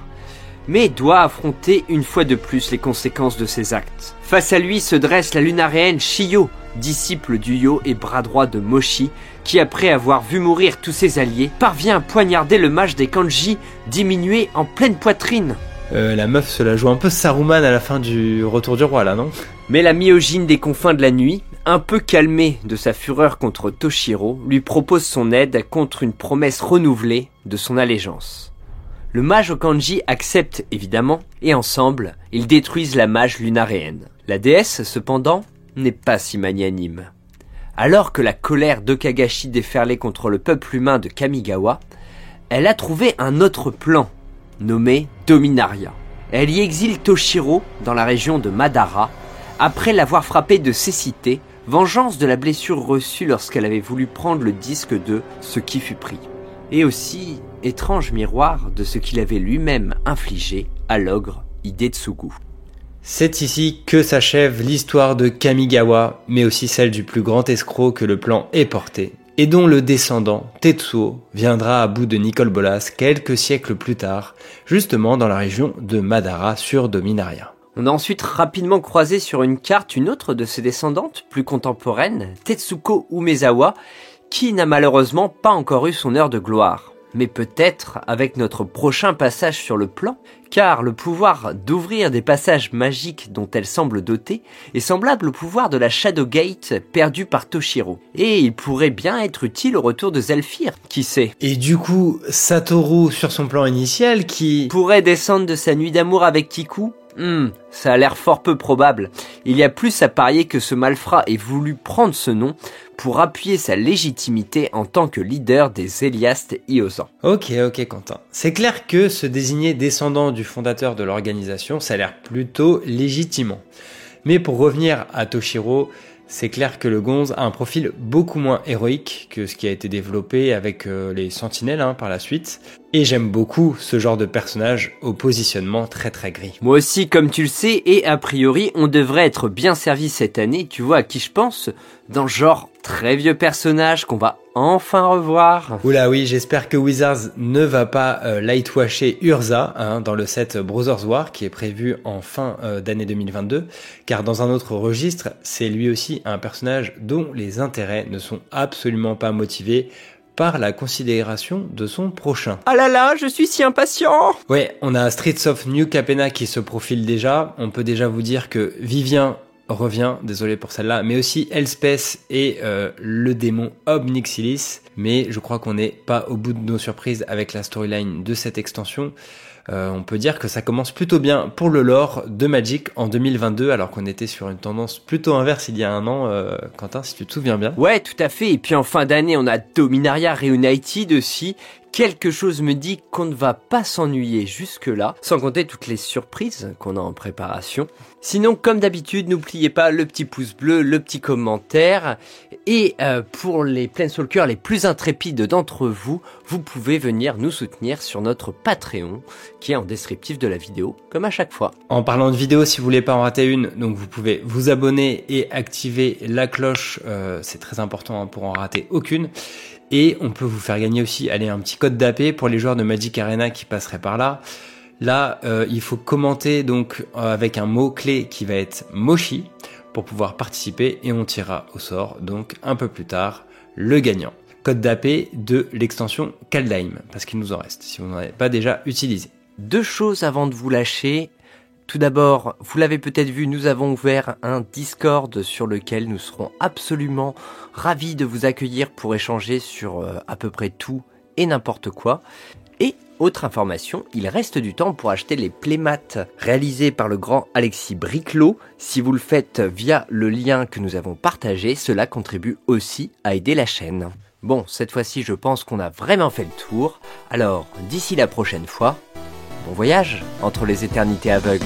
mais 0.68 0.90
doit 0.90 1.22
affronter 1.22 1.84
une 1.90 2.04
fois 2.04 2.24
de 2.24 2.36
plus 2.36 2.72
les 2.72 2.78
conséquences 2.78 3.38
de 3.38 3.46
ses 3.46 3.74
actes. 3.74 4.16
Face 4.22 4.54
à 4.54 4.60
lui 4.60 4.80
se 4.80 4.96
dresse 4.96 5.34
la 5.34 5.42
lunaréenne 5.42 6.00
Shiyo, 6.00 6.50
disciple 6.76 7.38
du 7.38 7.56
Yo 7.56 7.82
et 7.86 7.94
bras 7.94 8.22
droit 8.22 8.46
de 8.46 8.60
Moshi, 8.60 9.10
qui 9.44 9.60
après 9.60 9.90
avoir 9.90 10.22
vu 10.22 10.40
mourir 10.40 10.78
tous 10.78 10.92
ses 10.92 11.20
alliés, 11.20 11.50
parvient 11.60 11.98
à 11.98 12.02
poignarder 12.02 12.58
le 12.58 12.70
mage 12.70 12.96
des 12.96 13.08
kanji 13.08 13.58
diminué 13.88 14.50
en 14.54 14.66
pleine 14.66 14.96
poitrine. 14.96 15.56
Euh, 15.94 16.16
la 16.16 16.28
meuf 16.28 16.48
se 16.48 16.64
la 16.64 16.78
joue 16.78 16.90
un 16.90 16.96
peu 16.96 17.10
Saruman 17.10 17.64
à 17.66 17.72
la 17.72 17.82
fin 17.82 18.00
du 18.00 18.46
retour 18.46 18.78
du 18.78 18.84
roi 18.86 19.04
là, 19.04 19.16
non? 19.16 19.30
Mais 19.68 19.82
la 19.82 19.94
myogine 19.94 20.46
des 20.46 20.58
confins 20.58 20.94
de 20.94 21.02
la 21.02 21.12
nuit, 21.12 21.44
un 21.66 21.80
peu 21.80 22.00
calmée 22.00 22.60
de 22.64 22.76
sa 22.76 22.94
fureur 22.94 23.38
contre 23.38 23.72
Toshiro, 23.72 24.40
lui 24.48 24.62
propose 24.62 25.06
son 25.06 25.32
aide 25.32 25.66
contre 25.70 26.04
une 26.04 26.14
promesse 26.14 26.62
renouvelée 26.62 27.30
de 27.46 27.58
son 27.58 27.78
allégeance. 27.78 28.51
Le 29.14 29.22
mage 29.22 29.52
Okanji 29.52 30.02
accepte 30.08 30.66
évidemment, 30.72 31.20
et 31.42 31.54
ensemble, 31.54 32.16
ils 32.32 32.48
détruisent 32.48 32.96
la 32.96 33.08
mage 33.08 33.40
lunaréenne. 33.40 34.08
La 34.30 34.38
déesse, 34.38 34.84
cependant, 34.84 35.44
n'est 35.76 35.92
pas 35.92 36.18
si 36.18 36.38
magnanime. 36.38 37.12
Alors 37.76 38.14
que 38.14 38.22
la 38.22 38.32
colère 38.32 38.82
d'Okagashi 38.82 39.50
déferlait 39.50 39.98
contre 39.98 40.30
le 40.30 40.40
peuple 40.40 40.78
humain 40.78 40.98
de 40.98 41.10
Kamigawa, 41.10 41.82
elle 42.48 42.68
a 42.68 42.74
trouvé 42.74 43.16
un 43.18 43.42
autre 43.42 43.70
plan, 43.70 44.10
nommé 44.62 45.10
Dominaria. 45.28 45.92
Elle 46.32 46.50
y 46.50 46.62
exile 46.62 47.00
Toshiro 47.00 47.64
dans 47.84 47.94
la 47.94 48.06
région 48.06 48.40
de 48.40 48.50
Madara, 48.50 49.10
après 49.60 49.92
l'avoir 49.92 50.24
frappé 50.24 50.58
de 50.58 50.72
cécité, 50.72 51.42
vengeance 51.68 52.18
de 52.18 52.28
la 52.28 52.38
blessure 52.38 52.82
reçue 52.86 53.26
lorsqu'elle 53.26 53.66
avait 53.66 53.82
voulu 53.82 54.08
prendre 54.08 54.44
le 54.44 54.54
disque 54.54 54.94
de 55.04 55.22
Ce 55.42 55.60
qui 55.60 55.82
fut 55.82 55.96
pris. 55.96 56.20
Et 56.72 56.86
aussi 56.86 57.42
étrange 57.64 58.12
miroir 58.12 58.70
de 58.76 58.84
ce 58.84 58.98
qu'il 58.98 59.20
avait 59.20 59.40
lui-même 59.40 59.96
infligé 60.06 60.68
à 60.90 60.98
l'ogre 60.98 61.44
Hidetsugu. 61.64 62.30
C'est 63.04 63.42
ici 63.42 63.82
que 63.86 64.04
s'achève 64.04 64.62
l'histoire 64.62 65.16
de 65.16 65.28
Kamigawa, 65.28 66.22
mais 66.28 66.46
aussi 66.46 66.68
celle 66.68 66.92
du 66.92 67.04
plus 67.04 67.24
grand 67.24 67.50
escroc 67.50 67.94
que 67.94 68.06
le 68.06 68.20
plan 68.20 68.48
ait 68.54 68.66
porté, 68.66 69.14
et 69.38 69.48
dont 69.48 69.66
le 69.66 69.82
descendant, 69.82 70.52
Tetsuo, 70.62 71.20
viendra 71.34 71.82
à 71.82 71.88
bout 71.88 72.06
de 72.06 72.18
Nicole 72.18 72.50
Bolas 72.50 72.92
quelques 72.96 73.38
siècles 73.38 73.76
plus 73.76 73.96
tard, 73.96 74.36
justement 74.68 75.18
dans 75.18 75.28
la 75.28 75.38
région 75.38 75.74
de 75.82 76.00
Madara 76.00 76.56
sur 76.56 76.90
Dominaria. 76.90 77.54
On 77.76 77.88
a 77.88 77.92
ensuite 77.92 78.22
rapidement 78.22 78.82
croisé 78.82 79.20
sur 79.20 79.42
une 79.42 79.58
carte 79.58 79.96
une 79.96 80.10
autre 80.10 80.36
de 80.36 80.46
ses 80.46 80.62
descendantes, 80.62 81.26
plus 81.30 81.44
contemporaine, 81.44 82.36
Tetsuko 82.44 83.08
Umezawa, 83.10 83.74
qui 84.30 84.54
n'a 84.54 84.68
malheureusement 84.68 85.30
pas 85.30 85.52
encore 85.52 85.88
eu 85.88 85.94
son 85.94 86.16
heure 86.16 86.30
de 86.30 86.40
gloire 86.40 86.91
mais 87.14 87.28
peut-être 87.28 88.00
avec 88.08 88.38
notre 88.38 88.64
prochain 88.64 89.14
passage 89.14 89.58
sur 89.58 89.78
le 89.78 89.88
plan, 89.88 90.18
car 90.50 90.84
le 90.84 90.94
pouvoir 90.94 91.54
d'ouvrir 91.56 92.12
des 92.12 92.22
passages 92.22 92.74
magiques 92.74 93.32
dont 93.32 93.50
elle 93.54 93.66
semble 93.66 94.04
dotée 94.04 94.44
est 94.74 94.82
semblable 94.82 95.30
au 95.30 95.32
pouvoir 95.32 95.70
de 95.70 95.78
la 95.78 95.90
Shadow 95.90 96.26
Gate 96.26 96.74
perdue 96.92 97.26
par 97.26 97.48
Toshiro. 97.48 98.00
Et 98.16 98.40
il 98.40 98.54
pourrait 98.54 98.90
bien 98.90 99.20
être 99.20 99.44
utile 99.44 99.78
au 99.78 99.82
retour 99.82 100.12
de 100.12 100.20
Zelfir, 100.20 100.74
qui 100.90 101.04
sait. 101.04 101.32
Et 101.40 101.56
du 101.56 101.78
coup, 101.78 102.20
Satoru 102.30 103.12
sur 103.12 103.32
son 103.32 103.48
plan 103.48 103.66
initial 103.66 104.26
qui... 104.26 104.68
Pourrait 104.70 105.02
descendre 105.02 105.46
de 105.46 105.56
sa 105.56 105.74
nuit 105.74 105.92
d'amour 105.92 106.24
avec 106.24 106.50
Kiku 106.50 106.94
Hmm, 107.18 107.48
ça 107.72 107.94
a 107.94 107.98
l'air 107.98 108.18
fort 108.18 108.42
peu 108.42 108.58
probable. 108.58 109.10
Il 109.46 109.58
y 109.58 109.64
a 109.64 109.70
plus 109.70 110.02
à 110.02 110.10
parier 110.10 110.46
que 110.46 110.60
ce 110.60 110.76
malfrat 110.76 111.24
ait 111.28 111.38
voulu 111.38 111.76
prendre 111.76 112.16
ce 112.16 112.32
nom 112.32 112.56
pour 112.98 113.20
appuyer 113.20 113.58
sa 113.58 113.76
légitimité 113.76 114.70
en 114.74 114.86
tant 114.86 115.08
que 115.08 115.22
leader 115.22 115.72
des 115.72 116.06
Eliastes 116.06 116.60
Iosan. 116.68 117.10
Ok, 117.24 117.52
ok 117.52 117.88
Quentin. 117.88 118.20
C'est 118.32 118.54
clair 118.54 118.88
que 118.88 119.10
se 119.10 119.26
désigner 119.26 119.74
descendant 119.74 120.32
du 120.32 120.44
fondateur 120.44 120.96
de 120.96 121.04
l'organisation, 121.04 121.80
ça 121.80 121.96
a 121.96 121.98
l'air 121.98 122.22
plutôt 122.22 122.82
légitimement. 122.86 123.62
Mais 124.24 124.40
pour 124.40 124.58
revenir 124.58 125.08
à 125.14 125.26
Toshiro, 125.26 125.90
c'est 126.28 126.50
clair 126.50 126.80
que 126.80 126.88
le 126.88 127.02
Gonze 127.02 127.34
a 127.36 127.44
un 127.44 127.52
profil 127.52 127.92
beaucoup 127.98 128.40
moins 128.40 128.62
héroïque 128.66 129.28
que 129.32 129.48
ce 129.48 129.56
qui 129.56 129.68
a 129.68 129.72
été 129.72 129.90
développé 129.90 130.54
avec 130.54 130.88
euh, 130.88 131.14
les 131.14 131.30
Sentinelles 131.30 131.82
hein, 131.82 131.94
par 131.94 132.08
la 132.08 132.20
suite. 132.20 132.62
Et 132.94 133.06
j'aime 133.06 133.30
beaucoup 133.30 133.78
ce 133.80 134.00
genre 134.00 134.18
de 134.18 134.26
personnage 134.26 134.98
au 135.02 135.14
positionnement 135.14 135.88
très 135.88 136.12
très 136.12 136.34
gris. 136.34 136.60
Moi 136.62 136.78
aussi, 136.78 137.08
comme 137.08 137.30
tu 137.30 137.44
le 137.44 137.48
sais, 137.48 137.82
et 137.86 138.06
a 138.06 138.18
priori, 138.18 138.72
on 138.76 138.88
devrait 138.90 139.26
être 139.26 139.48
bien 139.48 139.76
servi 139.76 140.10
cette 140.10 140.38
année. 140.38 140.68
Tu 140.68 140.82
vois 140.82 140.98
à 140.98 141.04
qui 141.04 141.20
je 141.20 141.32
pense 141.32 141.70
Dans 142.10 142.28
genre 142.28 142.70
très 142.84 143.16
vieux 143.16 143.36
personnage 143.36 144.04
qu'on 144.04 144.18
va 144.18 144.40
enfin 144.56 145.06
revoir. 145.08 145.80
Oula 145.86 146.10
oui, 146.10 146.26
j'espère 146.26 146.68
que 146.68 146.76
Wizards 146.76 147.30
ne 147.38 147.62
va 147.62 147.86
pas 147.86 148.20
euh, 148.26 148.42
lightwasher 148.42 149.18
Urza 149.22 149.74
hein, 149.78 150.02
dans 150.02 150.16
le 150.16 150.26
set 150.26 150.58
Brothers 150.58 151.08
War 151.08 151.32
qui 151.32 151.46
est 151.46 151.50
prévu 151.50 151.96
en 152.04 152.20
fin 152.20 152.58
euh, 152.62 152.82
d'année 152.82 153.06
2022, 153.06 153.68
car 154.06 154.24
dans 154.24 154.42
un 154.42 154.50
autre 154.50 154.76
registre, 154.76 155.30
c'est 155.44 155.70
lui 155.70 155.90
aussi 155.90 156.22
un 156.26 156.38
personnage 156.38 156.94
dont 157.00 157.32
les 157.34 157.60
intérêts 157.60 158.06
ne 158.10 158.20
sont 158.20 158.42
absolument 158.52 159.16
pas 159.16 159.32
motivés 159.32 159.90
par 160.42 160.58
la 160.58 160.72
considération 160.72 161.70
de 161.72 161.86
son 161.86 162.10
prochain. 162.10 162.58
Ah 162.66 162.76
là 162.76 162.90
là, 162.90 163.14
je 163.16 163.28
suis 163.28 163.46
si 163.46 163.62
impatient 163.62 164.34
Ouais, 164.50 164.76
on 164.82 164.96
a 164.96 165.12
Streets 165.12 165.46
of 165.46 165.68
New 165.68 165.86
Capena 165.86 166.32
qui 166.32 166.48
se 166.48 166.60
profile 166.60 167.06
déjà. 167.06 167.54
On 167.60 167.70
peut 167.70 167.84
déjà 167.84 168.08
vous 168.08 168.24
dire 168.24 168.50
que 168.50 168.74
Vivien 168.80 169.38
revient, 169.70 170.16
désolé 170.24 170.58
pour 170.58 170.72
celle-là, 170.72 171.04
mais 171.04 171.16
aussi 171.16 171.48
Elspeth 171.52 172.22
et 172.32 172.58
euh, 172.64 172.90
le 172.98 173.36
démon 173.36 173.72
Obnixilis. 173.86 174.80
Mais 174.98 175.28
je 175.30 175.40
crois 175.40 175.60
qu'on 175.60 175.76
n'est 175.76 175.94
pas 176.08 176.26
au 176.28 176.38
bout 176.38 176.54
de 176.54 176.60
nos 176.60 176.80
surprises 176.80 177.24
avec 177.28 177.54
la 177.54 177.62
storyline 177.62 178.24
de 178.24 178.34
cette 178.34 178.58
extension. 178.58 179.14
Euh, 179.72 179.90
on 179.90 180.04
peut 180.04 180.18
dire 180.18 180.38
que 180.38 180.48
ça 180.48 180.62
commence 180.62 180.92
plutôt 180.92 181.20
bien 181.20 181.52
pour 181.56 181.70
le 181.70 181.82
lore 181.82 182.24
de 182.28 182.48
Magic 182.48 182.90
en 182.96 183.08
2022, 183.08 183.72
alors 183.72 183.90
qu'on 183.90 184.06
était 184.06 184.28
sur 184.28 184.50
une 184.50 184.58
tendance 184.58 185.00
plutôt 185.00 185.36
inverse 185.36 185.70
il 185.70 185.78
y 185.78 185.84
a 185.84 185.92
un 185.92 186.08
an, 186.08 186.28
euh, 186.28 186.58
Quentin, 186.78 187.04
si 187.04 187.16
tu 187.16 187.26
te 187.26 187.32
souviens 187.32 187.58
bien. 187.58 187.74
Ouais, 187.78 188.02
tout 188.02 188.16
à 188.20 188.28
fait. 188.28 188.52
Et 188.52 188.58
puis 188.58 188.76
en 188.76 188.84
fin 188.84 189.06
d'année, 189.06 189.38
on 189.38 189.48
a 189.48 189.58
Dominaria 189.58 190.34
Reunited 190.34 191.14
aussi, 191.14 191.56
quelque 191.92 192.32
chose 192.32 192.62
me 192.62 192.74
dit 192.74 193.00
qu'on 193.12 193.26
ne 193.26 193.36
va 193.36 193.54
pas 193.54 193.84
s'ennuyer 193.84 194.46
jusque-là, 194.46 195.16
sans 195.22 195.40
compter 195.40 195.66
toutes 195.66 195.88
les 195.88 195.98
surprises 195.98 196.74
qu'on 196.80 196.98
a 196.98 197.02
en 197.02 197.14
préparation. 197.14 197.88
Sinon, 198.22 198.56
comme 198.56 198.80
d'habitude, 198.80 199.28
n'oubliez 199.28 199.70
pas 199.70 199.92
le 199.92 200.06
petit 200.06 200.26
pouce 200.26 200.56
bleu, 200.56 200.82
le 200.82 201.00
petit 201.00 201.20
commentaire, 201.20 202.18
et 202.68 202.96
euh, 203.02 203.24
pour 203.24 203.64
les 203.64 203.88
Planeswalkers 203.88 204.46
les 204.46 204.56
plus 204.56 204.86
intrépides 204.86 205.42
d'entre 205.48 205.88
vous, 205.88 206.22
vous 206.46 206.60
pouvez 206.60 206.98
venir 206.98 207.38
nous 207.38 207.52
soutenir 207.52 208.02
sur 208.02 208.22
notre 208.22 208.52
Patreon, 208.52 209.22
qui 209.60 209.72
est 209.72 209.76
en 209.76 209.84
descriptif 209.84 210.38
de 210.38 210.48
la 210.48 210.58
vidéo, 210.58 210.96
comme 211.10 211.26
à 211.26 211.32
chaque 211.32 211.52
fois. 211.52 211.72
En 211.90 212.04
parlant 212.04 212.32
de 212.32 212.36
vidéo, 212.36 212.64
si 212.66 212.78
vous 212.78 212.84
voulez 212.84 213.02
pas 213.02 213.16
en 213.16 213.22
rater 213.22 213.46
une, 213.46 213.72
donc 213.76 213.96
vous 213.96 214.08
pouvez 214.08 214.42
vous 214.46 214.70
abonner 214.70 215.26
et 215.30 215.52
activer 215.52 216.18
la 216.22 216.48
cloche, 216.48 217.00
euh, 217.06 217.40
c'est 217.42 217.60
très 217.60 217.80
important 217.80 218.28
pour 218.28 218.44
en 218.44 218.54
rater 218.54 218.88
aucune. 218.92 219.30
Et 219.92 220.18
on 220.22 220.32
peut 220.32 220.46
vous 220.46 220.60
faire 220.60 220.80
gagner 220.80 221.02
aussi, 221.02 221.30
allez, 221.30 221.50
un 221.50 221.60
petit 221.60 221.78
code 221.78 221.98
d'AP 221.98 222.32
pour 222.32 222.48
les 222.48 222.60
joueurs 222.60 222.78
de 222.78 222.84
Magic 222.84 223.18
Arena 223.18 223.50
qui 223.50 223.66
passeraient 223.66 224.00
par 224.00 224.18
là. 224.18 224.42
Là, 225.02 225.40
euh, 225.44 225.66
il 225.70 225.82
faut 225.82 225.98
commenter 225.98 226.64
donc 226.64 227.06
euh, 227.16 227.34
avec 227.34 227.58
un 227.58 227.66
mot 227.66 227.92
clé 227.92 228.28
qui 228.30 228.46
va 228.46 228.54
être 228.54 228.86
Moshi 228.94 229.46
pour 229.94 230.06
pouvoir 230.06 230.38
participer 230.38 231.00
et 231.04 231.12
on 231.12 231.26
tirera 231.26 231.66
au 231.74 231.80
sort 231.80 232.18
donc 232.22 232.54
un 232.64 232.76
peu 232.76 232.88
plus 232.88 233.06
tard 233.06 233.46
le 233.76 234.00
gagnant. 234.00 234.32
Code 234.64 234.80
d'AP 234.80 235.08
de 235.34 235.68
l'extension 235.74 236.34
Kaldheim 236.52 237.00
parce 237.12 237.26
qu'il 237.26 237.40
nous 237.40 237.52
en 237.52 237.58
reste 237.58 237.82
si 237.82 238.00
vous 238.00 238.08
n'en 238.08 238.18
avez 238.18 238.30
pas 238.30 238.48
déjà 238.48 238.82
utilisé. 238.86 239.30
Deux 239.58 239.84
choses 239.84 240.24
avant 240.24 240.48
de 240.48 240.54
vous 240.54 240.70
lâcher. 240.70 241.32
Tout 241.92 241.98
d'abord, 241.98 242.56
vous 242.62 242.78
l'avez 242.80 243.00
peut-être 243.00 243.32
vu, 243.32 243.48
nous 243.48 243.66
avons 243.66 243.92
ouvert 243.92 244.38
un 244.44 244.62
Discord 244.62 245.42
sur 245.42 245.68
lequel 245.68 246.08
nous 246.08 246.20
serons 246.20 246.50
absolument 246.62 247.36
ravis 247.74 248.16
de 248.16 248.24
vous 248.24 248.46
accueillir 248.46 248.90
pour 248.90 249.14
échanger 249.14 249.60
sur 249.60 250.00
euh, 250.00 250.20
à 250.26 250.38
peu 250.38 250.50
près 250.50 250.70
tout 250.70 251.04
et 251.36 251.46
n'importe 251.46 251.90
quoi. 251.90 252.22
Et 252.80 252.96
autre 253.20 253.44
information, 253.44 254.06
il 254.14 254.30
reste 254.30 254.58
du 254.58 254.74
temps 254.74 254.94
pour 254.94 255.10
acheter 255.10 255.36
les 255.36 255.50
playmates 255.50 256.18
réalisés 256.38 256.92
par 256.92 257.10
le 257.10 257.18
grand 257.18 257.50
Alexis 257.54 257.96
Briclot. 257.96 258.58
Si 258.78 259.02
vous 259.02 259.12
le 259.12 259.20
faites 259.20 259.60
via 259.60 260.08
le 260.08 260.30
lien 260.30 260.66
que 260.68 260.80
nous 260.80 260.96
avons 260.96 261.16
partagé, 261.16 261.76
cela 261.76 262.08
contribue 262.08 262.58
aussi 262.68 263.12
à 263.26 263.36
aider 263.36 263.54
la 263.54 263.66
chaîne. 263.66 264.12
Bon, 264.44 264.64
cette 264.66 264.94
fois-ci, 264.94 265.24
je 265.24 265.34
pense 265.34 265.66
qu'on 265.66 265.82
a 265.82 265.90
vraiment 265.90 266.30
fait 266.30 266.46
le 266.46 266.70
tour. 266.70 267.02
Alors, 267.30 267.68
d'ici 267.90 268.16
la 268.16 268.28
prochaine 268.28 268.66
fois, 268.66 268.96
bon 269.66 269.74
voyage 269.74 270.24
entre 270.42 270.66
les 270.66 270.84
éternités 270.84 271.32
aveugles. 271.32 271.66